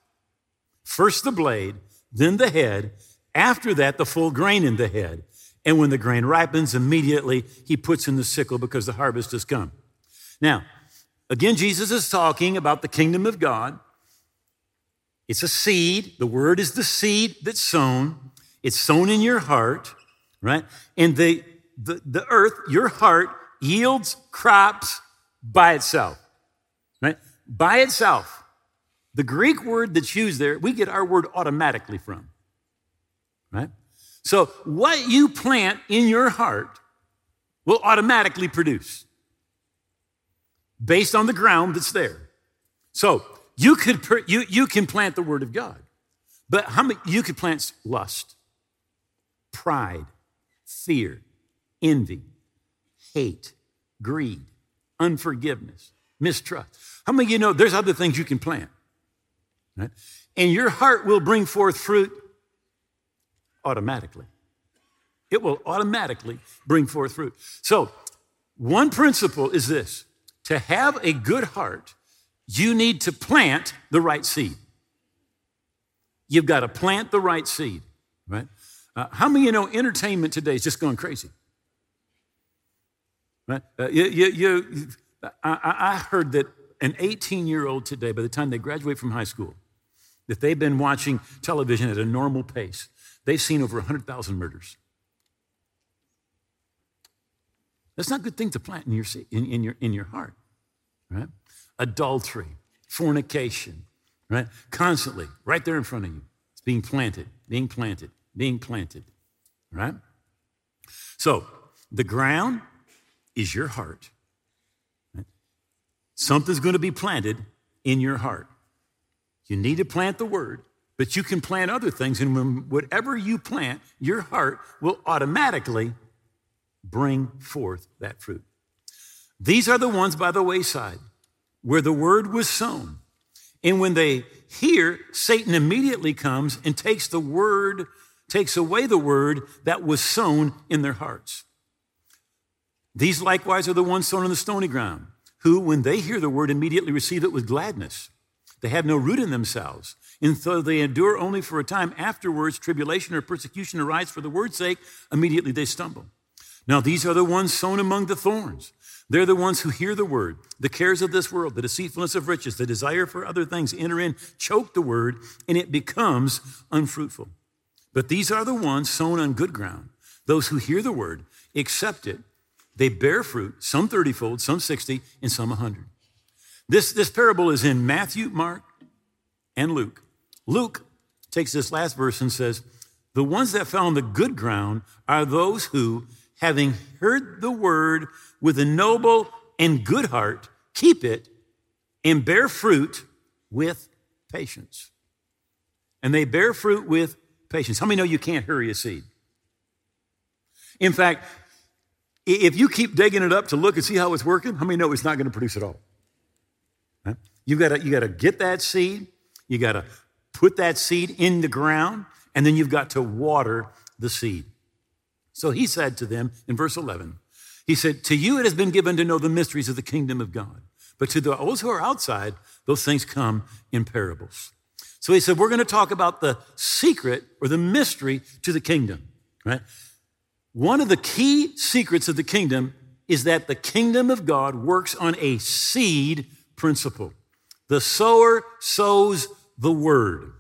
First 0.84 1.24
the 1.24 1.32
blade, 1.32 1.74
then 2.12 2.38
the 2.38 2.52
head, 2.52 2.92
after 3.34 3.74
that, 3.74 3.98
the 3.98 4.06
full 4.06 4.30
grain 4.30 4.64
in 4.64 4.76
the 4.76 4.88
head. 4.88 5.24
And 5.66 5.80
when 5.80 5.90
the 5.90 5.98
grain 5.98 6.26
ripens, 6.26 6.76
immediately 6.76 7.46
he 7.66 7.76
puts 7.76 8.08
in 8.08 8.16
the 8.16 8.24
sickle 8.24 8.60
because 8.60 8.86
the 8.86 8.94
harvest 8.94 9.32
has 9.32 9.44
come. 9.44 9.72
Now, 10.40 10.66
again, 11.32 11.56
Jesus 11.56 11.90
is 11.90 12.12
talking 12.12 12.58
about 12.58 12.84
the 12.84 12.88
kingdom 12.88 13.26
of 13.26 13.40
God. 13.40 13.80
It's 15.34 15.42
a 15.42 15.48
seed. 15.48 16.14
The 16.20 16.28
word 16.28 16.60
is 16.60 16.74
the 16.74 16.84
seed 16.84 17.38
that's 17.42 17.60
sown. 17.60 18.32
It's 18.62 18.80
sown 18.80 19.10
in 19.10 19.22
your 19.22 19.40
heart 19.40 19.96
right? 20.44 20.66
And 20.98 21.16
the, 21.16 21.44
the, 21.82 22.02
the 22.06 22.26
earth, 22.30 22.54
your 22.70 22.90
heart, 22.90 23.30
yields 23.62 24.18
crops 24.32 25.02
by 25.42 25.74
itself, 25.74 26.20
right? 27.02 27.18
By 27.48 27.80
itself. 27.80 28.44
The 29.16 29.24
Greek 29.24 29.64
word 29.64 29.94
that's 29.94 30.16
used 30.16 30.40
there, 30.40 30.60
we 30.60 30.74
get 30.74 30.90
our 30.90 31.06
word 31.06 31.28
automatically 31.34 31.98
from, 31.98 32.30
right? 33.52 33.70
So 34.24 34.48
what 34.66 35.08
you 35.08 35.30
plant 35.30 35.80
in 35.88 36.08
your 36.08 36.30
heart 36.30 36.80
will 37.66 37.80
automatically 37.84 38.50
produce 38.50 39.06
based 40.84 41.16
on 41.16 41.26
the 41.26 41.34
ground 41.34 41.76
that's 41.76 41.94
there. 41.94 42.30
So 42.92 43.24
you 43.56 43.76
could 43.76 44.06
you 44.28 44.46
you 44.50 44.68
can 44.68 44.88
plant 44.88 45.16
the 45.16 45.22
word 45.22 45.44
of 45.44 45.54
God, 45.54 45.78
but 46.50 46.66
how 46.66 46.84
many 46.84 47.00
you 47.06 47.24
could 47.24 47.38
plant 47.38 47.72
lust, 47.86 48.36
pride, 49.52 50.06
fear, 50.66 51.22
envy, 51.82 52.24
hate, 53.14 53.54
greed, 54.02 54.42
unforgiveness, 55.00 55.92
mistrust. 56.20 56.70
How 57.06 57.14
many 57.14 57.28
of 57.28 57.32
you 57.32 57.40
know 57.40 57.54
there's 57.54 57.74
other 57.74 57.94
things 57.94 58.18
you 58.18 58.24
can 58.24 58.40
plant? 58.40 58.70
Right? 59.76 59.92
And 60.36 60.52
your 60.52 60.70
heart 60.70 61.06
will 61.06 61.20
bring 61.20 61.46
forth 61.46 61.78
fruit 61.78 62.12
automatically. 63.66 64.26
It 65.30 65.42
will 65.42 65.62
automatically 65.66 66.40
bring 66.68 66.86
forth 66.86 67.14
fruit. 67.14 67.34
So, 67.62 67.92
one 68.58 68.90
principle 68.92 69.50
is 69.50 69.68
this 69.68 70.06
to 70.46 70.60
have 70.60 71.00
a 71.04 71.14
good 71.14 71.44
heart, 71.44 71.96
you 72.48 72.74
need 72.74 73.02
to 73.02 73.12
plant 73.12 73.74
the 73.92 74.02
right 74.02 74.26
seed. 74.26 74.54
You've 76.28 76.46
got 76.46 76.62
to 76.62 76.68
plant 76.68 77.12
the 77.12 77.20
right 77.20 77.48
seed, 77.48 77.82
right? 78.28 78.48
Uh, 78.96 79.08
how 79.12 79.30
many 79.30 79.46
you 79.46 79.52
know 79.52 79.68
entertainment 79.68 80.34
today 80.34 80.56
is 80.56 80.64
just 80.64 80.80
going 80.80 80.96
crazy? 80.96 81.30
Right? 83.48 83.62
Uh, 83.78 83.90
you, 83.90 84.06
you, 84.06 84.26
you, 84.28 84.88
I, 85.44 85.60
I 85.64 85.98
heard 85.98 86.32
that 86.34 86.48
an 86.82 86.96
18 87.00 87.48
year 87.48 87.66
old 87.66 87.86
today, 87.86 88.12
by 88.12 88.22
the 88.22 88.30
time 88.30 88.50
they 88.50 88.58
graduate 88.58 88.98
from 88.98 89.12
high 89.12 89.24
school, 89.24 89.56
that 90.28 90.42
they've 90.42 90.58
been 90.58 90.78
watching 90.78 91.20
television 91.42 91.90
at 91.90 91.98
a 91.98 92.06
normal 92.06 92.44
pace, 92.44 92.90
they've 93.26 93.42
seen 93.42 93.62
over 93.62 93.78
100,000 93.78 94.36
murders. 94.36 94.78
That's 97.96 98.10
not 98.10 98.22
a 98.22 98.24
good 98.24 98.38
thing 98.38 98.50
to 98.52 98.60
plant 98.60 98.88
in 98.88 98.94
your, 98.94 99.06
in, 99.32 99.46
in, 99.46 99.64
your, 99.64 99.76
in 99.80 99.94
your 99.94 100.06
heart, 100.06 100.34
right? 101.10 101.28
Adultery, 101.80 102.58
fornication, 102.88 103.86
right? 104.30 104.48
Constantly, 104.72 105.28
right 105.46 105.64
there 105.66 105.78
in 105.78 105.84
front 105.84 106.06
of 106.06 106.12
you. 106.12 106.22
It's 106.54 106.62
being 106.62 106.82
planted, 106.82 107.28
being 107.48 107.68
planted, 107.68 108.12
being 108.36 108.60
planted, 108.60 109.04
right? 109.72 109.96
So, 111.18 111.46
the 111.92 112.04
ground 112.04 112.62
is 113.36 113.54
your 113.54 113.68
heart. 113.68 114.10
Right? 115.16 115.26
Something's 116.16 116.60
going 116.60 116.74
to 116.74 116.80
be 116.80 116.92
planted 116.92 117.38
in 117.84 118.00
your 118.00 118.18
heart. 118.18 118.48
You 119.48 119.58
need 119.58 119.78
to 119.78 119.86
plant 119.86 120.18
the 120.18 120.26
word, 120.26 120.64
but 120.98 121.16
you 121.16 121.24
can 121.24 121.42
plant 121.42 121.70
other 121.70 121.92
things, 121.92 122.22
and 122.22 122.36
when, 122.36 122.70
whatever 122.70 123.18
you 123.18 123.38
plant, 123.38 123.82
your 124.00 124.22
heart 124.22 124.60
will 124.82 125.00
automatically 125.06 125.94
bring 126.84 127.28
forth 127.40 127.88
that 128.00 128.22
fruit. 128.22 128.44
These 129.40 129.68
are 129.68 129.78
the 129.78 129.90
ones 129.90 130.16
by 130.16 130.32
the 130.32 130.44
wayside 130.44 131.00
where 131.64 131.82
the 131.82 131.94
word 131.94 132.32
was 132.32 132.50
sown. 132.50 133.00
And 133.64 133.80
when 133.80 133.94
they 133.94 134.26
hear, 134.50 135.00
Satan 135.12 135.56
immediately 135.56 136.14
comes 136.14 136.60
and 136.64 136.78
takes 136.78 137.08
the 137.08 137.20
word, 137.20 137.88
takes 138.30 138.56
away 138.56 138.86
the 138.86 138.98
word 138.98 139.42
that 139.64 139.84
was 139.84 140.02
sown 140.02 140.54
in 140.70 140.82
their 140.82 140.94
hearts. 140.94 141.44
These 142.94 143.22
likewise 143.22 143.68
are 143.68 143.74
the 143.74 143.84
ones 143.84 144.08
sown 144.08 144.24
on 144.24 144.30
the 144.30 144.36
stony 144.36 144.68
ground, 144.68 145.08
who, 145.40 145.60
when 145.60 145.82
they 145.82 146.00
hear 146.00 146.20
the 146.20 146.30
word, 146.30 146.52
immediately 146.52 146.92
receive 146.92 147.24
it 147.24 147.34
with 147.34 147.48
gladness. 147.48 148.10
They 148.62 148.70
have 148.70 148.86
no 148.86 148.96
root 148.96 149.20
in 149.20 149.32
themselves. 149.32 149.96
And 150.22 150.36
though 150.38 150.62
they 150.62 150.80
endure 150.80 151.18
only 151.18 151.42
for 151.42 151.60
a 151.60 151.66
time, 151.66 151.94
afterwards, 151.98 152.60
tribulation 152.60 153.16
or 153.16 153.22
persecution 153.22 153.80
arise 153.80 154.12
for 154.12 154.22
the 154.22 154.30
word's 154.30 154.58
sake, 154.58 154.78
immediately 155.12 155.52
they 155.52 155.66
stumble. 155.66 156.06
Now, 156.68 156.82
these 156.82 157.06
are 157.06 157.14
the 157.14 157.24
ones 157.24 157.54
sown 157.54 157.80
among 157.80 158.06
the 158.06 158.16
thorns. 158.16 158.74
They're 159.10 159.26
the 159.26 159.36
ones 159.36 159.62
who 159.62 159.70
hear 159.70 159.96
the 159.96 160.06
word. 160.06 160.38
The 160.60 160.70
cares 160.70 161.02
of 161.02 161.12
this 161.12 161.32
world, 161.32 161.56
the 161.56 161.62
deceitfulness 161.62 162.16
of 162.16 162.28
riches, 162.28 162.58
the 162.58 162.66
desire 162.66 163.06
for 163.06 163.26
other 163.26 163.46
things 163.46 163.74
enter 163.74 164.00
in, 164.00 164.16
choke 164.38 164.74
the 164.74 164.82
word, 164.82 165.18
and 165.48 165.58
it 165.58 165.72
becomes 165.72 166.42
unfruitful. 166.72 167.30
But 167.94 168.08
these 168.08 168.32
are 168.32 168.46
the 168.46 168.56
ones 168.56 168.90
sown 168.90 169.20
on 169.20 169.34
good 169.34 169.54
ground. 169.54 169.90
Those 170.26 170.48
who 170.48 170.58
hear 170.58 170.82
the 170.82 170.92
word, 170.92 171.26
accept 171.56 172.08
it, 172.08 172.20
they 172.76 172.90
bear 172.90 173.24
fruit, 173.24 173.56
some 173.60 173.88
30 173.88 174.14
fold, 174.14 174.42
some 174.42 174.60
60, 174.60 175.02
and 175.22 175.32
some 175.32 175.50
100. 175.50 175.86
This, 176.68 176.92
this 176.92 177.12
parable 177.12 177.50
is 177.50 177.64
in 177.64 177.86
Matthew, 177.86 178.30
Mark, 178.30 178.64
and 179.56 179.74
Luke. 179.74 180.02
Luke 180.48 180.86
takes 181.30 181.52
this 181.52 181.72
last 181.72 181.96
verse 181.96 182.22
and 182.22 182.32
says, 182.32 182.64
The 183.14 183.24
ones 183.24 183.52
that 183.52 183.68
fell 183.68 183.86
on 183.86 183.94
the 183.94 184.02
good 184.02 184.36
ground 184.36 184.82
are 185.08 185.26
those 185.26 185.66
who, 185.66 186.08
having 186.44 186.74
heard 187.00 187.40
the 187.40 187.50
word 187.50 188.06
with 188.42 188.60
a 188.60 188.66
noble 188.66 189.30
and 189.58 189.86
good 189.86 190.08
heart, 190.08 190.50
keep 190.74 191.06
it 191.06 191.30
and 192.04 192.26
bear 192.26 192.50
fruit 192.50 193.06
with 193.50 193.88
patience. 194.30 194.92
And 196.02 196.14
they 196.14 196.26
bear 196.26 196.54
fruit 196.54 196.86
with 196.86 197.16
patience. 197.48 197.80
How 197.80 197.86
many 197.86 197.96
know 197.96 198.04
you 198.04 198.20
can't 198.20 198.44
hurry 198.44 198.70
a 198.70 198.76
seed? 198.76 199.04
In 200.82 200.92
fact, 200.92 201.24
if 202.26 202.58
you 202.58 202.68
keep 202.68 202.94
digging 202.94 203.24
it 203.24 203.32
up 203.32 203.48
to 203.48 203.56
look 203.56 203.76
and 203.76 203.86
see 203.86 203.96
how 203.96 204.14
it's 204.14 204.26
working, 204.26 204.56
how 204.56 204.66
many 204.66 204.76
know 204.76 204.92
it's 204.92 205.06
not 205.06 205.18
going 205.18 205.28
to 205.28 205.32
produce 205.32 205.56
at 205.56 205.64
all? 205.64 205.80
Huh? 207.06 207.14
You 207.46 207.56
got 207.56 207.86
you 207.86 207.98
to 207.98 208.10
get 208.10 208.40
that 208.40 208.62
seed, 208.62 209.08
you 209.48 209.60
got 209.60 209.74
to 209.74 209.86
put 210.34 210.58
that 210.58 210.78
seed 210.78 211.16
in 211.18 211.40
the 211.40 211.48
ground, 211.48 212.06
and 212.36 212.46
then 212.46 212.58
you've 212.58 212.70
got 212.70 212.90
to 212.90 213.02
water 213.02 213.70
the 213.98 214.10
seed. 214.10 214.44
So 215.44 215.52
he 215.52 215.68
said 215.68 215.98
to 215.98 216.06
them 216.06 216.32
in 216.48 216.56
verse 216.56 216.78
11, 216.78 217.18
he 217.68 217.76
said, 217.76 218.06
To 218.06 218.16
you 218.16 218.40
it 218.40 218.46
has 218.46 218.54
been 218.54 218.72
given 218.72 218.96
to 218.96 219.04
know 219.04 219.20
the 219.20 219.28
mysteries 219.28 219.68
of 219.68 219.76
the 219.76 219.82
kingdom 219.82 220.22
of 220.22 220.32
God. 220.32 220.62
But 220.98 221.10
to 221.10 221.20
those 221.20 221.60
who 221.60 221.68
are 221.68 221.82
outside, 221.82 222.36
those 222.66 222.86
things 222.86 223.04
come 223.04 223.44
in 223.70 223.84
parables. 223.84 224.54
So 225.02 225.12
he 225.12 225.20
said, 225.20 225.38
We're 225.38 225.50
going 225.50 225.60
to 225.60 225.66
talk 225.66 225.92
about 225.92 226.22
the 226.22 226.38
secret 226.56 227.26
or 227.42 227.50
the 227.50 227.58
mystery 227.58 228.22
to 228.44 228.54
the 228.54 228.62
kingdom, 228.62 229.10
right? 229.44 229.60
One 230.54 230.80
of 230.80 230.88
the 230.88 230.96
key 230.96 231.58
secrets 231.58 232.08
of 232.08 232.16
the 232.16 232.24
kingdom 232.24 232.74
is 233.10 233.26
that 233.26 233.48
the 233.48 233.56
kingdom 233.56 234.10
of 234.10 234.26
God 234.26 234.56
works 234.56 234.96
on 234.96 235.14
a 235.20 235.40
seed 235.40 236.28
principle. 236.56 237.12
The 237.68 237.82
sower 237.82 238.46
sows 238.62 239.28
the 239.58 239.74
word, 239.74 240.36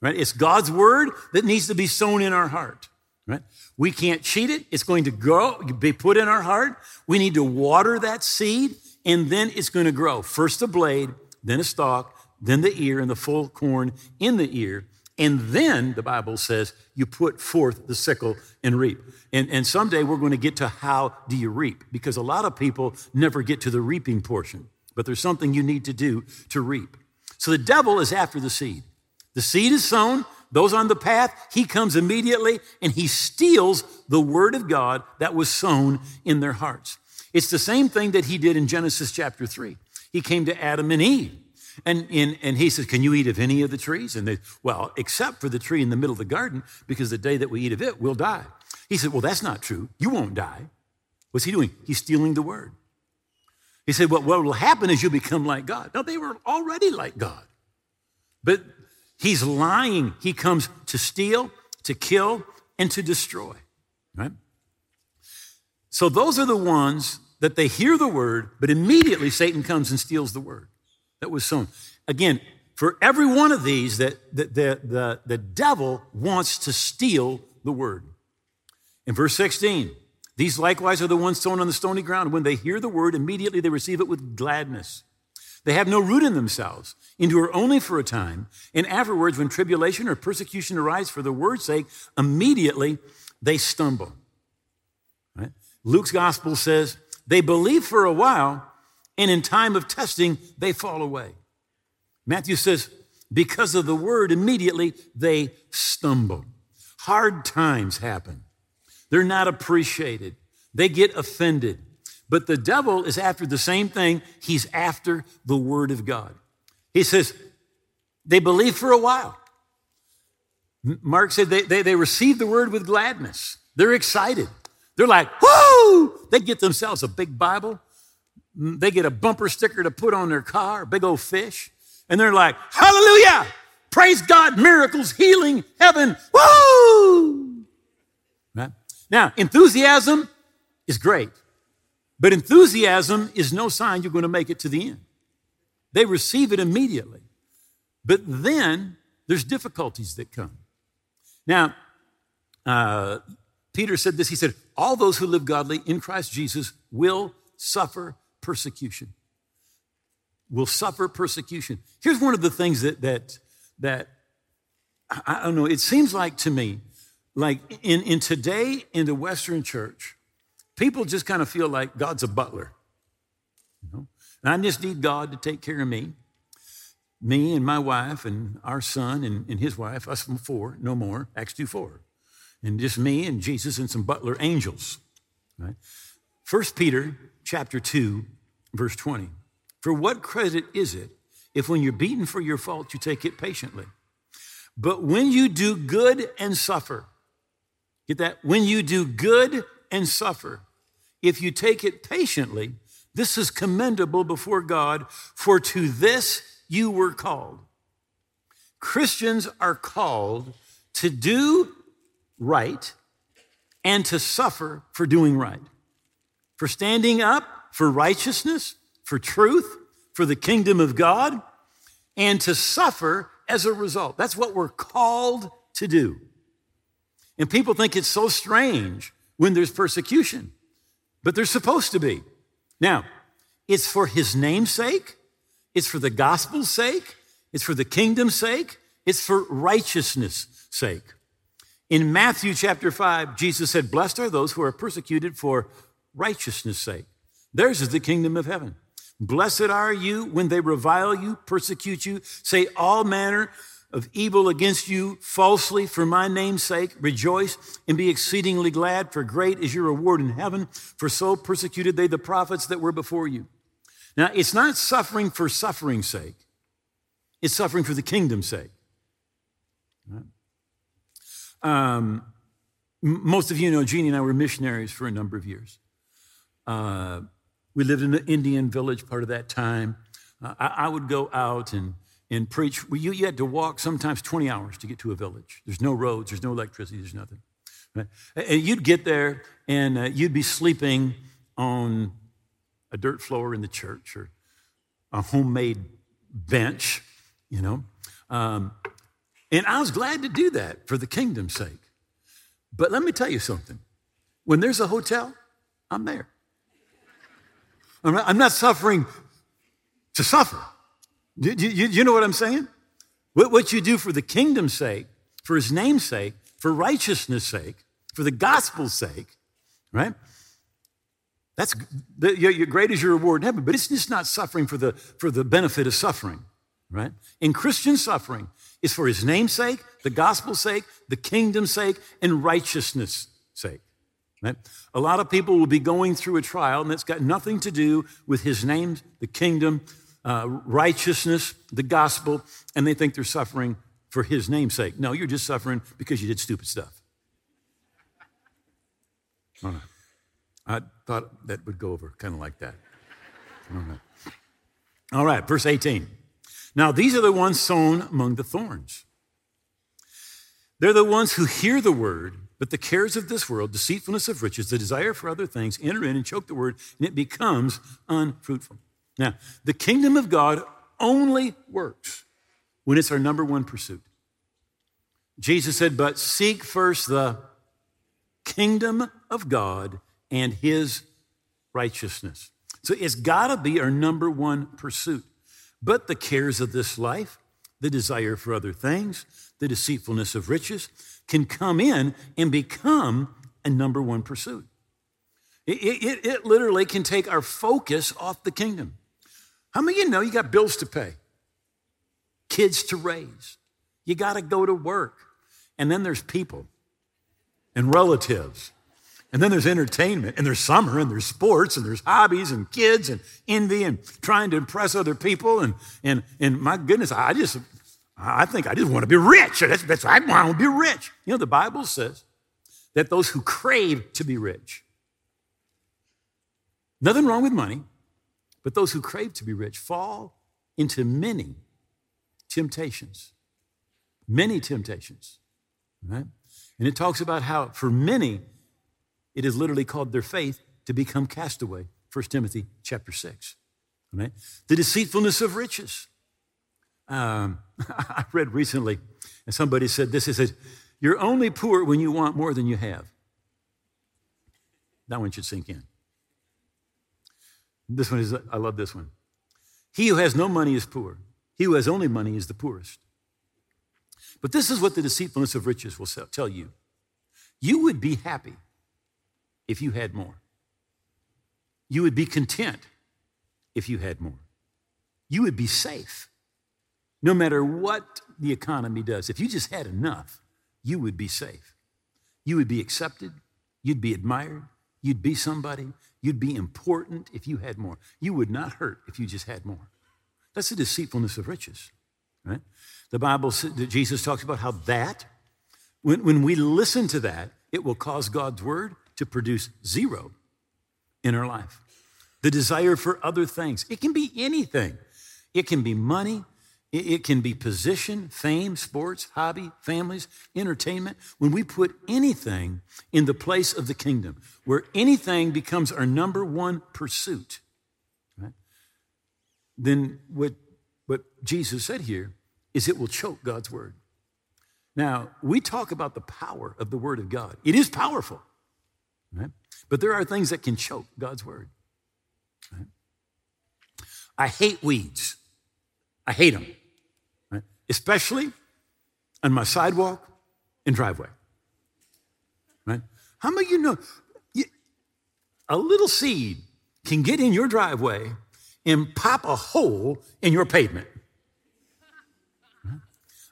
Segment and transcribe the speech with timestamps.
[0.00, 0.16] right?
[0.16, 2.88] It's God's word that needs to be sown in our heart.
[3.26, 3.42] Right?
[3.76, 4.66] We can't cheat it.
[4.70, 6.78] It's going to grow, be put in our heart.
[7.08, 10.22] We need to water that seed, and then it's going to grow.
[10.22, 11.10] First a blade,
[11.42, 14.86] then a stalk, then the ear, and the full corn in the ear.
[15.18, 18.98] And then the Bible says you put forth the sickle and reap.
[19.32, 21.84] And, and someday we're going to get to how do you reap?
[21.90, 25.62] Because a lot of people never get to the reaping portion, but there's something you
[25.62, 26.96] need to do to reap.
[27.38, 28.82] So the devil is after the seed.
[29.34, 30.24] The seed is sown,
[30.56, 35.34] those on the path, he comes immediately and he steals the word of God that
[35.34, 36.96] was sown in their hearts.
[37.34, 39.76] It's the same thing that he did in Genesis chapter 3.
[40.12, 41.36] He came to Adam and Eve.
[41.84, 44.16] And, and, and he says, Can you eat of any of the trees?
[44.16, 47.18] And they, well, except for the tree in the middle of the garden, because the
[47.18, 48.44] day that we eat of it, we'll die.
[48.88, 49.90] He said, Well, that's not true.
[49.98, 50.70] You won't die.
[51.32, 51.72] What's he doing?
[51.84, 52.72] He's stealing the word.
[53.84, 55.90] He said, Well, what will happen is you'll become like God.
[55.94, 57.44] Now, they were already like God.
[58.42, 58.62] But
[59.18, 60.14] He's lying.
[60.20, 61.50] He comes to steal,
[61.84, 62.44] to kill,
[62.78, 63.54] and to destroy,
[64.14, 64.32] right?
[65.90, 70.00] So those are the ones that they hear the word, but immediately Satan comes and
[70.00, 70.68] steals the word
[71.20, 71.68] that was sown.
[72.08, 72.40] Again,
[72.74, 77.72] for every one of these, that the, the, the, the devil wants to steal the
[77.72, 78.04] word.
[79.06, 79.90] In verse 16,
[80.36, 82.32] these likewise are the ones sown on the stony ground.
[82.32, 85.02] When they hear the word, immediately they receive it with gladness.
[85.66, 90.08] They have no root in themselves, endure only for a time, and afterwards, when tribulation
[90.08, 92.98] or persecution arise for the word's sake, immediately
[93.42, 94.12] they stumble.
[95.34, 95.50] Right?
[95.82, 98.64] Luke's gospel says they believe for a while,
[99.18, 101.32] and in time of testing, they fall away.
[102.24, 102.88] Matthew says,
[103.32, 106.44] because of the word, immediately they stumble.
[107.00, 108.44] Hard times happen.
[109.10, 110.36] They're not appreciated.
[110.72, 111.80] They get offended.
[112.28, 114.22] But the devil is after the same thing.
[114.40, 116.34] He's after the word of God.
[116.92, 117.34] He says,
[118.24, 119.38] they believe for a while.
[121.02, 123.58] Mark said they, they, they receive the word with gladness.
[123.76, 124.48] They're excited.
[124.96, 126.26] They're like, whoo!
[126.30, 127.80] They get themselves a big Bible.
[128.54, 131.70] They get a bumper sticker to put on their car, big old fish.
[132.08, 133.46] And they're like, hallelujah!
[133.90, 137.64] Praise God, miracles, healing, heaven, woo!
[138.54, 138.70] Right?
[139.10, 140.28] Now, enthusiasm
[140.86, 141.30] is great.
[142.18, 145.00] But enthusiasm is no sign you're going to make it to the end.
[145.92, 147.20] They receive it immediately.
[148.04, 148.96] But then
[149.26, 150.58] there's difficulties that come.
[151.46, 151.74] Now,
[152.64, 153.18] uh,
[153.72, 154.28] Peter said this.
[154.28, 159.12] He said, All those who live godly in Christ Jesus will suffer persecution.
[160.50, 161.80] Will suffer persecution.
[162.02, 163.38] Here's one of the things that, that,
[163.78, 164.08] that
[165.10, 166.80] I don't know, it seems like to me,
[167.34, 170.15] like in, in today in the Western church,
[170.76, 172.72] people just kind of feel like God's a butler.
[173.82, 174.06] You know?
[174.42, 176.12] And I just need God to take care of me.
[177.20, 180.94] Me and my wife and our son and, and his wife, us from four, no
[180.94, 182.00] more, Acts 2 4.
[182.62, 184.98] And just me and Jesus and some butler angels.
[185.58, 185.74] Right?
[186.48, 188.24] 1 Peter chapter 2,
[188.74, 189.28] verse 20.
[189.80, 191.10] For what credit is it
[191.54, 193.86] if when you're beaten for your fault, you take it patiently?
[194.76, 197.06] But when you do good and suffer,
[198.06, 198.44] get that?
[198.44, 200.62] When you do good and suffer,
[201.22, 202.74] if you take it patiently,
[203.14, 207.60] this is commendable before God, for to this you were called.
[208.80, 210.52] Christians are called
[210.94, 211.72] to do
[212.38, 212.92] right
[213.84, 215.62] and to suffer for doing right,
[216.56, 219.76] for standing up for righteousness, for truth,
[220.14, 221.40] for the kingdom of God,
[222.16, 224.16] and to suffer as a result.
[224.16, 226.16] That's what we're called to do.
[227.38, 230.52] And people think it's so strange when there's persecution,
[231.22, 232.22] but there's supposed to be.
[232.80, 233.04] Now,
[233.68, 235.16] it's for his name's sake,
[235.74, 237.16] it's for the gospel's sake,
[237.52, 241.14] it's for the kingdom's sake, it's for righteousness' sake.
[241.88, 245.68] In Matthew chapter 5, Jesus said, Blessed are those who are persecuted for
[246.14, 247.04] righteousness' sake.
[247.54, 248.76] Theirs is the kingdom of heaven.
[249.20, 253.50] Blessed are you when they revile you, persecute you, say all manner
[253.92, 256.94] of evil against you falsely for my name's sake.
[257.00, 261.96] Rejoice and be exceedingly glad, for great is your reward in heaven, for so persecuted
[261.96, 263.46] they the prophets that were before you.
[264.16, 266.36] Now, it's not suffering for suffering's sake,
[267.42, 268.70] it's suffering for the kingdom's sake.
[271.62, 272.22] Um,
[273.02, 275.78] most of you know Jeannie and I were missionaries for a number of years.
[276.66, 277.22] Uh,
[277.74, 279.96] we lived in an Indian village part of that time.
[280.42, 281.94] Uh, I, I, would go out and,
[282.30, 282.82] and preach.
[282.90, 285.62] You, you, had to walk sometimes 20 hours to get to a village.
[285.66, 287.42] There's no roads, there's no electricity, there's nothing.
[287.94, 288.06] Right?
[288.34, 291.14] And you'd get there and uh, you'd be sleeping
[291.56, 292.12] on
[292.92, 294.30] a dirt floor in the church or
[295.12, 295.84] a homemade
[296.32, 297.02] bench,
[297.48, 297.84] you know.
[298.28, 298.72] Um,
[299.50, 301.78] and I was glad to do that for the kingdom's sake.
[302.74, 303.78] But let me tell you something
[304.44, 305.34] when there's a hotel,
[305.90, 306.28] I'm there.
[308.04, 309.06] I'm not, I'm not suffering
[310.14, 310.58] to suffer.
[311.38, 312.68] Do, do, you, know what I'm saying?
[313.34, 315.06] What, what you do for the kingdom's sake,
[315.44, 317.76] for his name's sake, for righteousness' sake,
[318.14, 319.36] for the gospel's sake,
[319.92, 320.14] right?
[321.56, 321.74] That's
[322.18, 324.92] the, your great is your reward in heaven, but it's just not suffering for the,
[324.92, 326.44] for the benefit of suffering,
[326.90, 327.12] right?
[327.40, 328.48] In Christian suffering
[328.82, 333.80] is for his name's sake, the gospel's sake, the kingdom's sake, and righteousness' sake.
[334.42, 334.56] Right?
[334.94, 337.70] A lot of people will be going through a trial, and that's got nothing to
[337.70, 339.80] do with his name, the kingdom,
[340.26, 343.76] uh, righteousness, the gospel, and they think they're suffering
[344.08, 344.98] for his name's sake.
[344.98, 347.00] No, you're just suffering because you did stupid stuff.
[350.66, 352.74] I thought that would go over kind of like that.
[355.12, 356.08] All right, verse 18.
[356.74, 359.04] Now, these are the ones sown among the thorns.
[360.80, 364.42] They're the ones who hear the word, but the cares of this world, deceitfulness of
[364.42, 367.80] riches, the desire for other things enter in and choke the word, and it becomes
[368.08, 368.76] unfruitful.
[369.18, 370.62] Now, the kingdom of God
[371.00, 372.24] only works
[372.84, 374.02] when it's our number one pursuit.
[375.38, 377.38] Jesus said, But seek first the
[378.44, 380.00] kingdom of God
[380.30, 381.02] and his
[381.74, 382.50] righteousness.
[382.82, 385.24] So it's got to be our number one pursuit.
[385.82, 387.38] But the cares of this life,
[387.80, 389.26] the desire for other things,
[389.58, 390.88] the deceitfulness of riches,
[391.26, 394.66] can come in and become a number one pursuit.
[395.66, 398.94] It, it, it literally can take our focus off the kingdom.
[399.76, 401.16] How many of you know you got bills to pay,
[402.48, 403.58] kids to raise?
[404.06, 405.18] You got to go to work.
[405.76, 406.66] And then there's people
[407.74, 408.72] and relatives.
[409.34, 413.10] And then there's entertainment, and there's summer, and there's sports, and there's hobbies, and kids,
[413.10, 415.60] and envy, and trying to impress other people.
[415.60, 417.58] And, and, and my goodness, I just,
[418.16, 419.60] I think I just want to be rich.
[419.60, 421.10] That's, that's, I want to be rich.
[421.26, 422.24] You know, the Bible says
[422.94, 424.86] that those who crave to be rich,
[426.98, 427.82] nothing wrong with money,
[428.66, 430.40] but those who crave to be rich fall
[430.76, 431.54] into many
[432.48, 433.32] temptations.
[434.26, 435.38] Many temptations.
[436.04, 436.24] Right?
[436.76, 438.40] And it talks about how for many,
[439.36, 441.86] it is literally called their faith to become castaway.
[442.12, 443.54] 1 Timothy chapter 6.
[444.12, 444.32] Right?
[444.66, 446.08] The deceitfulness of riches.
[447.06, 448.98] Um, I read recently,
[449.46, 450.26] and somebody said this.
[450.26, 450.54] He said,
[450.98, 453.06] You're only poor when you want more than you have.
[455.06, 455.84] That one should sink in.
[457.88, 459.10] This one is, I love this one.
[459.94, 461.18] He who has no money is poor.
[461.56, 462.98] He who has only money is the poorest.
[464.42, 466.72] But this is what the deceitfulness of riches will tell you.
[467.60, 468.56] You would be happy
[469.66, 470.34] if you had more.
[471.88, 472.80] You would be content
[473.74, 474.40] if you had more.
[475.28, 476.28] You would be safe
[477.22, 479.30] no matter what the economy does.
[479.30, 480.40] If you just had enough,
[480.82, 481.74] you would be safe.
[482.44, 483.32] You would be accepted.
[483.82, 484.64] You'd be admired.
[485.02, 485.92] You'd be somebody.
[486.26, 487.98] You'd be important if you had more.
[488.18, 489.90] You would not hurt if you just had more.
[490.56, 491.92] That's the deceitfulness of riches,
[492.44, 492.62] right?
[493.12, 495.24] The Bible, Jesus talks about how that,
[496.02, 500.32] when, when we listen to that, it will cause God's word to produce zero
[501.22, 501.80] in our life.
[502.42, 503.86] The desire for other things.
[503.88, 504.98] It can be anything.
[505.54, 506.44] It can be money.
[506.92, 511.18] It can be position, fame, sports, hobby, families, entertainment.
[511.38, 512.80] When we put anything
[513.12, 517.60] in the place of the kingdom, where anything becomes our number one pursuit,
[519.76, 520.54] then what,
[521.06, 522.32] what Jesus said here
[522.72, 523.94] is it will choke God's word.
[524.94, 527.56] Now, we talk about the power of the word of God.
[527.64, 528.40] It is powerful,
[529.32, 529.50] right?
[529.90, 531.68] But there are things that can choke God's word.
[532.72, 532.86] Right?
[534.38, 535.36] I hate weeds.
[536.26, 536.66] I hate them,
[537.50, 537.62] right?
[537.88, 538.52] especially
[539.42, 540.26] on my sidewalk
[540.84, 541.28] and driveway.
[542.84, 543.00] Right?
[543.38, 543.98] How many of you know
[545.68, 546.58] a little seed
[547.04, 548.32] can get in your driveway
[548.84, 551.08] and pop a hole in your pavement.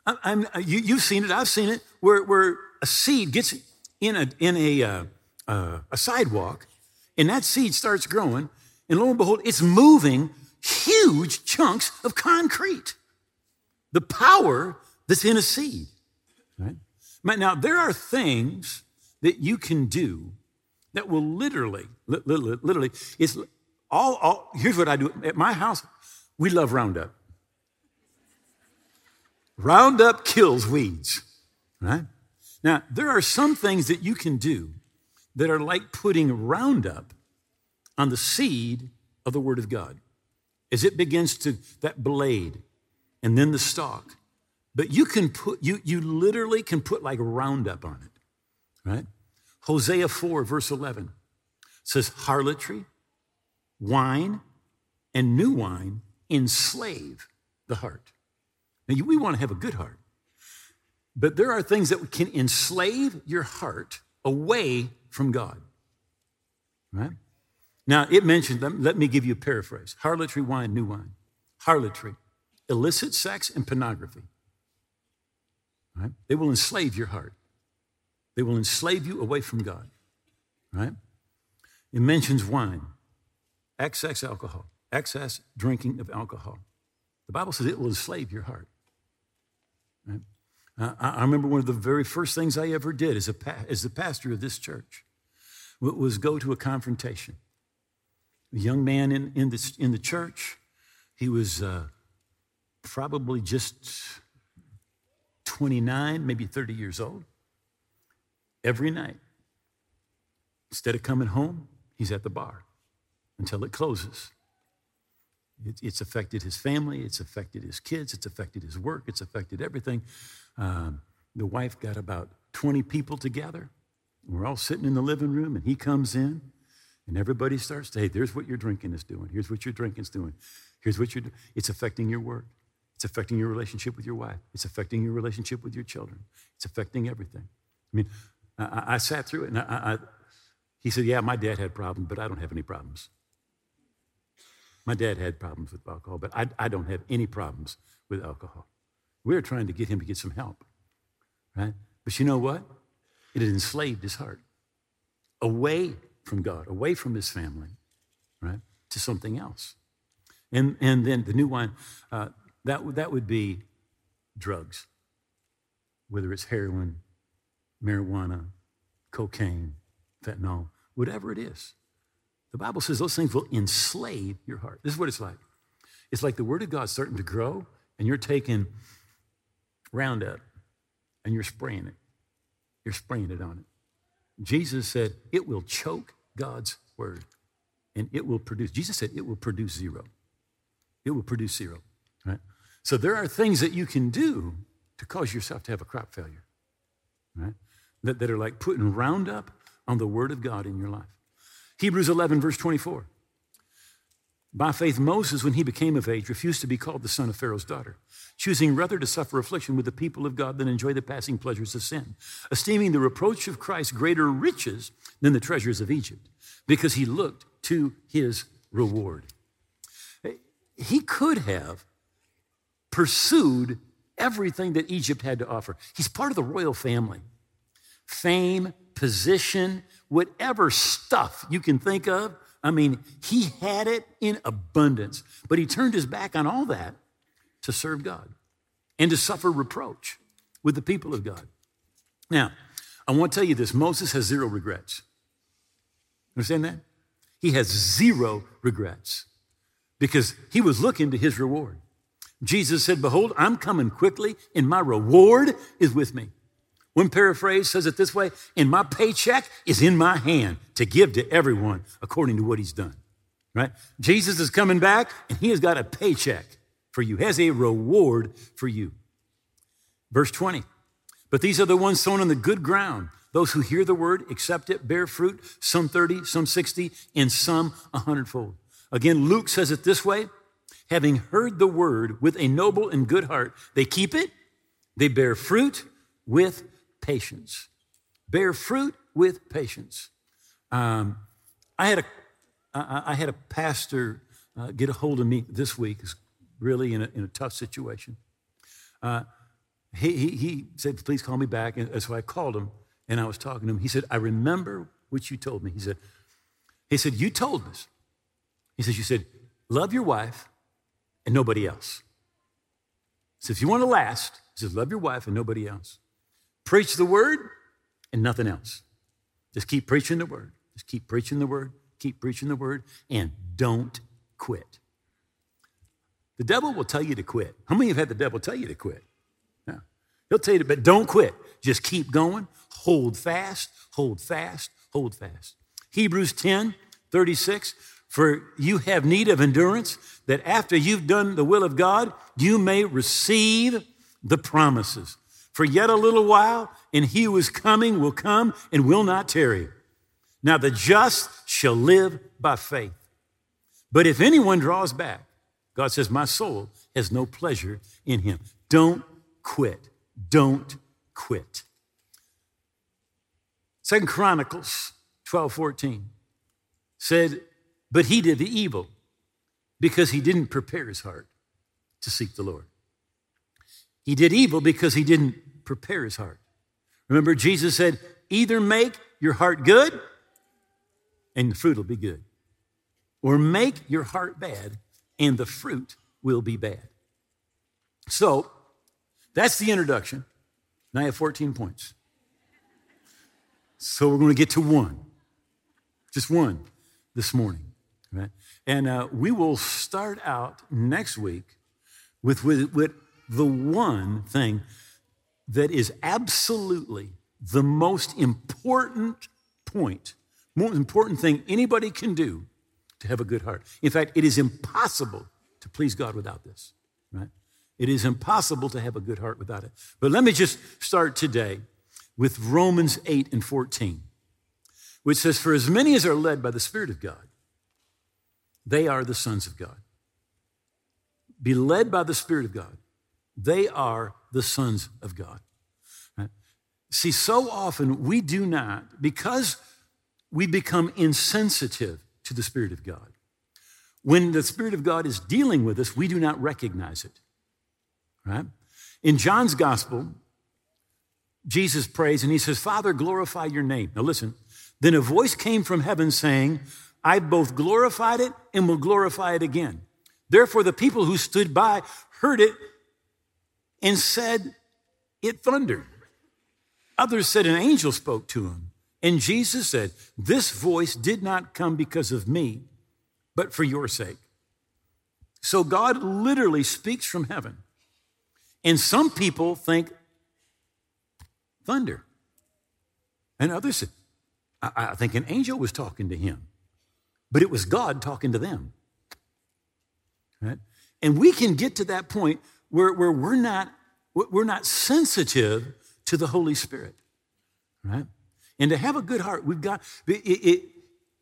[0.07, 3.55] I'm, you, have seen it, I've seen it, where, where a seed gets
[4.01, 5.05] in a, in a, uh,
[5.49, 6.67] uh, a sidewalk,
[7.17, 8.51] and that seed starts growing,
[8.89, 10.29] and lo and behold, it's moving
[10.65, 12.95] huge chunks of concrete.
[13.93, 15.87] The power that's in a seed.
[16.59, 16.77] Right?
[17.23, 18.83] Now, there are things
[19.23, 20.33] that you can do
[20.93, 23.37] that will literally, literally, literally, it's
[23.91, 25.13] all, all, here's what I do.
[25.25, 25.85] At my house,
[26.39, 27.15] we love Roundup.
[29.57, 31.23] Roundup kills weeds,
[31.81, 32.05] right?
[32.63, 34.75] Now, there are some things that you can do
[35.37, 37.13] that are like putting Roundup
[37.97, 38.91] on the seed
[39.25, 40.01] of the Word of God.
[40.75, 42.61] As it begins to, that blade,
[43.23, 44.17] and then the stalk.
[44.75, 48.11] But you can put, you, you literally can put like Roundup on it,
[48.85, 49.07] right?
[49.61, 51.11] Hosea 4, verse 11
[51.85, 52.87] says, harlotry,
[53.79, 54.41] wine
[55.15, 57.29] and new wine enslave
[57.69, 58.11] the heart.
[58.89, 60.01] Now, we want to have a good heart,
[61.15, 65.61] but there are things that can enslave your heart away from God.
[66.93, 67.13] Right?
[67.87, 71.13] Now, it mentions, let me give you a paraphrase harlotry, wine, new wine.
[71.61, 72.17] Harlotry,
[72.69, 74.23] illicit sex and pornography.
[75.95, 76.13] Right?
[76.29, 77.35] They will enslave your heart.
[78.37, 79.91] They will enslave you away from God.
[80.73, 80.93] Right?
[81.93, 82.83] It mentions wine
[83.79, 86.59] excess alcohol, excess drinking of alcohol.
[87.27, 88.69] The Bible says it will enslave your heart.
[90.07, 90.21] Right?
[90.79, 93.35] Uh, I remember one of the very first things I ever did as, a,
[93.69, 95.05] as the pastor of this church
[95.81, 97.37] was go to a confrontation.
[98.55, 100.59] A young man in, in, the, in the church,
[101.17, 101.85] he was uh,
[102.83, 104.21] probably just
[105.45, 107.25] 29, maybe 30 years old.
[108.63, 109.17] Every night,
[110.71, 112.65] instead of coming home, he's at the bar
[113.39, 114.31] until it closes.
[115.65, 119.63] It, it's affected his family, it's affected his kids, it's affected his work, it's affected
[119.63, 120.03] everything.
[120.57, 121.03] Um,
[121.35, 123.71] the wife got about 20 people together.
[124.27, 126.41] We're all sitting in the living room, and he comes in,
[127.07, 129.29] and everybody starts to, hey, there's what your drinking is doing.
[129.33, 130.35] Here's what your drinking's doing.
[130.81, 131.35] Here's what you're doing.
[131.55, 132.47] It's affecting your work.
[132.95, 134.39] It's affecting your relationship with your wife.
[134.55, 136.21] It's affecting your relationship with your children.
[136.57, 137.49] It's affecting everything.
[137.93, 138.09] I mean,
[138.59, 139.99] I, I sat through it, and I, I,
[140.79, 143.09] he said, yeah, my dad had problems, but I don't have any problems.
[144.87, 148.69] My dad had problems with alcohol, but I, I don't have any problems with alcohol.
[149.25, 150.65] We're trying to get him to get some help,
[151.57, 151.73] right?
[152.05, 152.63] But you know what?
[153.35, 154.41] It had enslaved his heart
[155.41, 157.77] away from God, away from his family,
[158.41, 158.61] right,
[158.91, 159.75] to something else.
[160.53, 161.73] And, and then the new wine,
[162.11, 162.29] uh,
[162.65, 163.63] that, that would be
[164.37, 164.87] drugs,
[166.09, 166.97] whether it's heroin,
[167.83, 168.47] marijuana,
[169.11, 169.75] cocaine,
[170.25, 171.75] fentanyl, whatever it is.
[172.53, 174.81] The Bible says those things will enslave your heart.
[174.83, 175.39] This is what it's like.
[176.13, 177.67] It's like the Word of God starting to grow,
[177.99, 178.67] and you're taking
[179.93, 180.41] Roundup
[181.25, 181.95] and you're spraying it.
[182.85, 183.65] You're spraying it on it.
[184.43, 187.25] Jesus said it will choke God's Word,
[187.95, 188.71] and it will produce.
[188.71, 190.05] Jesus said it will produce zero.
[191.05, 191.79] It will produce zero.
[192.25, 192.39] Right?
[192.83, 194.55] So there are things that you can do
[194.99, 196.45] to cause yourself to have a crop failure,
[197.37, 197.55] right?
[198.03, 199.51] That, that are like putting Roundup
[199.87, 201.15] on the Word of God in your life.
[201.79, 203.07] Hebrews 11, verse 24.
[204.57, 207.35] By faith, Moses, when he became of age, refused to be called the son of
[207.35, 207.97] Pharaoh's daughter,
[208.37, 211.75] choosing rather to suffer affliction with the people of God than enjoy the passing pleasures
[211.75, 212.15] of sin,
[212.53, 216.29] esteeming the reproach of Christ greater riches than the treasures of Egypt,
[216.69, 219.25] because he looked to his reward.
[220.77, 221.85] He could have
[222.93, 223.81] pursued
[224.17, 225.77] everything that Egypt had to offer.
[225.97, 227.21] He's part of the royal family.
[228.07, 235.23] Fame, position, whatever stuff you can think of, I mean, he had it in abundance,
[235.47, 236.95] but he turned his back on all that
[237.63, 238.31] to serve God
[238.99, 240.19] and to suffer reproach
[240.63, 241.47] with the people of God.
[242.31, 242.53] Now,
[243.07, 245.03] I want to tell you this Moses has zero regrets.
[246.35, 246.77] Understand that?
[247.39, 249.27] He has zero regrets
[249.99, 251.79] because he was looking to his reward.
[252.43, 256.31] Jesus said, Behold, I'm coming quickly, and my reward is with me.
[256.95, 261.13] One paraphrase says it this way And my paycheck is in my hand to give
[261.15, 262.95] to everyone according to what he's done.
[263.55, 263.71] Right?
[264.01, 266.45] Jesus is coming back and he has got a paycheck
[266.93, 268.93] for you, has a reward for you.
[270.11, 270.63] Verse 20.
[271.31, 274.25] But these are the ones sown on the good ground, those who hear the word,
[274.31, 278.55] accept it, bear fruit, some 30, some 60, and some a hundredfold.
[278.93, 280.29] Again, Luke says it this way
[280.91, 284.31] having heard the word with a noble and good heart, they keep it,
[284.97, 285.85] they bear fruit
[286.27, 286.63] with
[287.05, 287.69] patience.
[288.29, 290.09] Bear fruit with patience.
[290.73, 291.19] Um,
[291.79, 292.05] I had a
[292.77, 294.23] I had a pastor
[294.59, 296.17] uh, get a hold of me this week, Is
[296.59, 298.17] really in a, in a tough situation.
[299.03, 299.25] Uh,
[299.95, 301.77] he, he, he said, Please call me back.
[301.77, 302.71] And so I called him
[303.09, 303.81] and I was talking to him.
[303.81, 305.71] He said, I remember what you told me.
[305.71, 305.99] He said,
[306.91, 307.87] he said, You told us.
[308.77, 309.27] He says, You said,
[309.69, 310.49] love your wife
[311.25, 312.03] and nobody else.
[313.39, 315.99] So if you want to last, he says, love your wife and nobody else.
[316.65, 317.39] Preach the word
[318.13, 318.83] and nothing else.
[319.53, 320.53] Just keep preaching the word.
[320.75, 324.01] Just keep preaching the word, keep preaching the word, and don't
[324.39, 324.81] quit.
[326.37, 327.55] The devil will tell you to quit.
[327.67, 329.05] How many have had the devil tell you to quit?
[329.67, 329.79] No.
[330.29, 331.33] He'll tell you to, but don't quit.
[331.63, 332.49] Just keep going.
[332.79, 335.55] Hold fast, hold fast, hold fast.
[335.91, 336.75] Hebrews 10
[337.13, 337.75] 36.
[338.09, 342.59] For you have need of endurance, that after you've done the will of God, you
[342.59, 343.85] may receive
[344.23, 345.17] the promises.
[345.55, 349.29] For yet a little while, and he who is coming will come and will not
[349.29, 349.69] tarry.
[350.43, 352.93] Now the just shall live by faith.
[353.93, 355.21] But if anyone draws back,
[355.77, 358.41] God says, My soul has no pleasure in him.
[358.69, 359.05] Don't
[359.45, 359.91] quit.
[360.29, 360.77] Don't
[361.15, 361.63] quit.
[363.81, 364.93] Second Chronicles
[365.27, 366.11] 12 14
[366.99, 367.41] said,
[367.93, 368.89] But he did the evil
[369.79, 371.29] because he didn't prepare his heart
[372.01, 372.65] to seek the Lord.
[374.03, 376.41] He did evil because he didn't prepare his heart.
[377.09, 377.99] Remember, Jesus said,
[378.31, 380.01] either make your heart good
[381.37, 382.23] and the fruit will be good,
[383.23, 384.79] or make your heart bad
[385.19, 386.89] and the fruit will be bad.
[388.09, 388.51] So
[389.35, 390.25] that's the introduction.
[390.93, 391.95] Now I have 14 points.
[393.79, 395.01] So we're going to get to one,
[396.13, 396.61] just one
[397.15, 397.73] this morning.
[398.13, 398.31] Right?
[398.67, 401.45] And uh, we will start out next week
[402.23, 402.93] with, with, with
[403.29, 404.63] the one thing
[405.49, 409.29] that is absolutely the most important
[409.65, 410.15] point,
[410.57, 412.47] most important thing anybody can do
[413.01, 413.63] to have a good heart.
[413.83, 415.27] In fact, it is impossible
[415.61, 416.73] to please God without this,
[417.13, 417.29] right?
[417.79, 419.73] It is impossible to have a good heart without it.
[420.01, 421.61] But let me just start today
[422.17, 424.03] with Romans 8 and 14,
[425.03, 427.29] which says, For as many as are led by the Spirit of God,
[428.65, 429.77] they are the sons of God.
[431.43, 432.79] Be led by the Spirit of God.
[433.37, 435.41] They are the sons of God.
[436.91, 439.57] See, so often we do not, because
[440.31, 443.15] we become insensitive to the Spirit of God.
[444.03, 447.19] When the Spirit of God is dealing with us, we do not recognize it.
[448.25, 448.47] Right?
[449.03, 450.07] In John's gospel,
[451.49, 453.91] Jesus prays and he says, Father, glorify your name.
[453.97, 454.35] Now listen,
[454.81, 456.61] then a voice came from heaven saying,
[457.03, 459.83] I've both glorified it and will glorify it again.
[460.31, 461.83] Therefore, the people who stood by
[462.21, 462.55] heard it
[463.85, 464.57] and said,
[465.23, 465.87] It thundered.
[466.99, 468.71] Others said, An angel spoke to him.
[469.03, 472.63] And Jesus said, This voice did not come because of me,
[473.37, 474.17] but for your sake.
[475.43, 477.59] So God literally speaks from heaven.
[478.65, 479.93] And some people think
[481.67, 482.05] thunder.
[483.39, 483.91] And others said,
[484.63, 486.47] I, I think an angel was talking to him,
[487.31, 488.73] but it was God talking to them.
[490.41, 490.59] Right?
[491.03, 492.41] And we can get to that point
[492.75, 493.73] where, where we're, not,
[494.15, 495.75] we're not sensitive
[496.07, 496.97] to the Holy Spirit,
[497.85, 498.07] right?
[498.59, 500.63] And to have a good heart, we've got, it, it,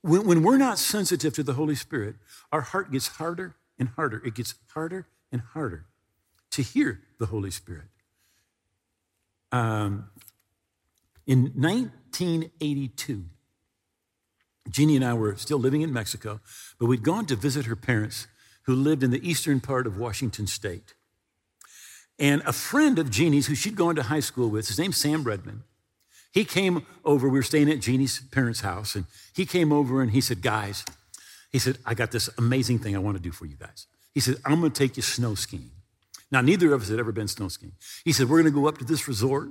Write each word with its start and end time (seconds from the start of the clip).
when, 0.00 0.26
when 0.26 0.42
we're 0.42 0.56
not 0.56 0.78
sensitive 0.78 1.34
to 1.34 1.42
the 1.42 1.52
Holy 1.52 1.74
Spirit, 1.74 2.16
our 2.52 2.62
heart 2.62 2.90
gets 2.90 3.06
harder 3.06 3.54
and 3.78 3.90
harder. 3.90 4.22
It 4.24 4.34
gets 4.34 4.54
harder 4.72 5.08
and 5.30 5.42
harder 5.42 5.84
to 6.52 6.62
hear 6.62 7.02
the 7.18 7.26
Holy 7.26 7.50
Spirit. 7.50 7.88
Um, 9.50 10.08
in 11.26 11.52
1982, 11.54 13.26
Jeannie 14.70 14.96
and 14.96 15.04
I 15.04 15.12
were 15.12 15.36
still 15.36 15.58
living 15.58 15.82
in 15.82 15.92
Mexico, 15.92 16.40
but 16.78 16.86
we'd 16.86 17.02
gone 17.02 17.26
to 17.26 17.36
visit 17.36 17.66
her 17.66 17.76
parents 17.76 18.26
who 18.62 18.74
lived 18.74 19.02
in 19.02 19.10
the 19.10 19.28
eastern 19.28 19.60
part 19.60 19.86
of 19.86 19.98
Washington 19.98 20.46
state. 20.46 20.94
And 22.18 22.42
a 22.46 22.52
friend 22.52 22.98
of 22.98 23.10
Jeannie's, 23.10 23.46
who 23.46 23.54
she'd 23.54 23.76
gone 23.76 23.96
to 23.96 24.04
high 24.04 24.20
school 24.20 24.48
with, 24.48 24.68
his 24.68 24.78
name's 24.78 24.96
Sam 24.96 25.24
Redman, 25.24 25.64
he 26.32 26.44
came 26.44 26.86
over. 27.04 27.28
We 27.28 27.38
were 27.38 27.42
staying 27.42 27.70
at 27.70 27.80
Jeannie's 27.80 28.20
parents' 28.30 28.60
house, 28.60 28.94
and 28.94 29.06
he 29.34 29.44
came 29.44 29.72
over 29.72 30.00
and 30.00 30.10
he 30.12 30.20
said, 30.20 30.42
Guys, 30.42 30.84
he 31.50 31.58
said, 31.58 31.78
I 31.84 31.94
got 31.94 32.10
this 32.10 32.30
amazing 32.38 32.78
thing 32.78 32.96
I 32.96 33.00
want 33.00 33.16
to 33.16 33.22
do 33.22 33.32
for 33.32 33.44
you 33.46 33.56
guys. 33.56 33.86
He 34.14 34.20
said, 34.20 34.36
I'm 34.44 34.60
going 34.60 34.72
to 34.72 34.78
take 34.78 34.96
you 34.96 35.02
snow 35.02 35.34
skiing. 35.34 35.70
Now, 36.30 36.40
neither 36.40 36.72
of 36.72 36.82
us 36.82 36.88
had 36.88 36.98
ever 36.98 37.12
been 37.12 37.28
snow 37.28 37.48
skiing. 37.48 37.72
He 38.04 38.12
said, 38.12 38.28
We're 38.28 38.40
going 38.40 38.52
to 38.52 38.60
go 38.60 38.66
up 38.66 38.78
to 38.78 38.84
this 38.84 39.06
resort. 39.06 39.48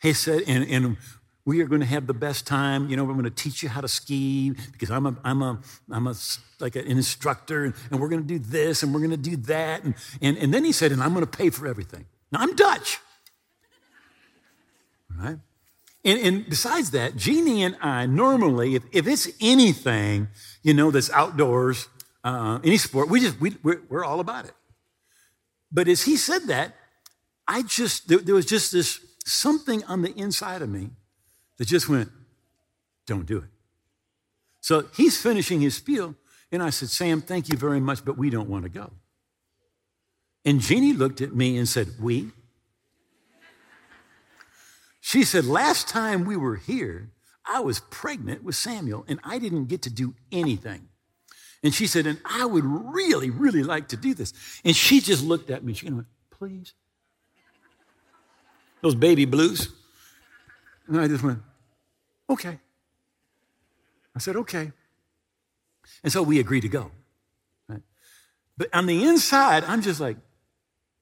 He 0.00 0.12
said, 0.12 0.42
and, 0.46 0.68
and 0.70 0.96
we 1.44 1.60
are 1.60 1.66
going 1.66 1.80
to 1.80 1.86
have 1.86 2.06
the 2.06 2.14
best 2.14 2.46
time. 2.46 2.88
You 2.88 2.96
know, 2.96 3.04
we're 3.04 3.14
going 3.14 3.24
to 3.24 3.30
teach 3.30 3.62
you 3.62 3.68
how 3.68 3.80
to 3.80 3.88
ski 3.88 4.50
because 4.72 4.90
I'm 4.90 5.06
a, 5.06 5.16
I'm 5.24 5.42
a, 5.42 5.58
I'm 5.90 6.06
a 6.06 6.14
like 6.58 6.76
an 6.76 6.86
instructor, 6.86 7.64
and, 7.64 7.74
and 7.90 8.00
we're 8.00 8.08
going 8.08 8.22
to 8.22 8.28
do 8.28 8.38
this 8.38 8.82
and 8.82 8.92
we're 8.92 9.00
going 9.00 9.10
to 9.10 9.16
do 9.16 9.36
that. 9.36 9.82
And, 9.82 9.94
and, 10.20 10.36
and 10.36 10.52
then 10.52 10.64
he 10.64 10.72
said, 10.72 10.92
and 10.92 11.02
I'm 11.02 11.12
going 11.14 11.24
to 11.26 11.38
pay 11.38 11.50
for 11.50 11.66
everything. 11.66 12.06
Now, 12.30 12.40
I'm 12.40 12.54
Dutch. 12.54 12.98
Right? 15.18 15.38
And, 16.04 16.18
and 16.20 16.48
besides 16.48 16.92
that, 16.92 17.16
Jeannie 17.16 17.62
and 17.62 17.76
I 17.80 18.06
normally, 18.06 18.74
if, 18.74 18.84
if 18.92 19.06
it's 19.06 19.28
anything, 19.40 20.28
you 20.62 20.72
know, 20.72 20.90
that's 20.90 21.10
outdoors, 21.10 21.88
uh, 22.24 22.58
any 22.64 22.78
sport, 22.78 23.08
we 23.08 23.20
just, 23.20 23.40
we, 23.40 23.56
we're, 23.62 23.82
we're 23.88 24.04
all 24.04 24.20
about 24.20 24.46
it. 24.46 24.54
But 25.72 25.88
as 25.88 26.02
he 26.02 26.16
said 26.16 26.46
that, 26.46 26.74
I 27.46 27.62
just, 27.62 28.08
there, 28.08 28.18
there 28.18 28.34
was 28.34 28.46
just 28.46 28.72
this 28.72 29.00
something 29.24 29.84
on 29.84 30.02
the 30.02 30.12
inside 30.14 30.62
of 30.62 30.68
me 30.68 30.90
that 31.60 31.68
just 31.68 31.90
went, 31.90 32.08
don't 33.06 33.26
do 33.26 33.36
it. 33.36 33.50
So 34.62 34.86
he's 34.96 35.20
finishing 35.20 35.60
his 35.60 35.74
spiel, 35.74 36.14
and 36.50 36.62
I 36.62 36.70
said, 36.70 36.88
Sam, 36.88 37.20
thank 37.20 37.50
you 37.50 37.58
very 37.58 37.80
much, 37.80 38.02
but 38.02 38.16
we 38.16 38.30
don't 38.30 38.48
want 38.48 38.64
to 38.64 38.70
go. 38.70 38.92
And 40.42 40.62
Jeannie 40.62 40.94
looked 40.94 41.20
at 41.20 41.34
me 41.34 41.58
and 41.58 41.68
said, 41.68 41.88
We? 42.00 42.30
She 45.02 45.22
said, 45.22 45.44
Last 45.44 45.86
time 45.86 46.24
we 46.24 46.34
were 46.34 46.56
here, 46.56 47.10
I 47.44 47.60
was 47.60 47.80
pregnant 47.90 48.42
with 48.42 48.54
Samuel, 48.54 49.04
and 49.06 49.20
I 49.22 49.38
didn't 49.38 49.66
get 49.66 49.82
to 49.82 49.90
do 49.90 50.14
anything. 50.32 50.88
And 51.62 51.74
she 51.74 51.86
said, 51.86 52.06
And 52.06 52.20
I 52.24 52.46
would 52.46 52.64
really, 52.64 53.28
really 53.28 53.62
like 53.62 53.88
to 53.88 53.98
do 53.98 54.14
this. 54.14 54.32
And 54.64 54.74
she 54.74 55.02
just 55.02 55.22
looked 55.22 55.50
at 55.50 55.62
me. 55.62 55.74
She 55.74 55.90
went, 55.90 56.06
Please. 56.30 56.72
Those 58.80 58.94
baby 58.94 59.26
blues. 59.26 59.68
And 60.88 60.98
I 60.98 61.06
just 61.06 61.22
went, 61.22 61.40
Okay. 62.30 62.58
I 64.14 64.18
said, 64.18 64.36
Okay. 64.36 64.72
And 66.04 66.12
so 66.12 66.22
we 66.22 66.38
agreed 66.38 66.60
to 66.60 66.68
go. 66.68 66.90
Right? 67.68 67.82
But 68.56 68.68
on 68.72 68.86
the 68.86 69.04
inside, 69.04 69.64
I'm 69.64 69.82
just 69.82 70.00
like, 70.00 70.16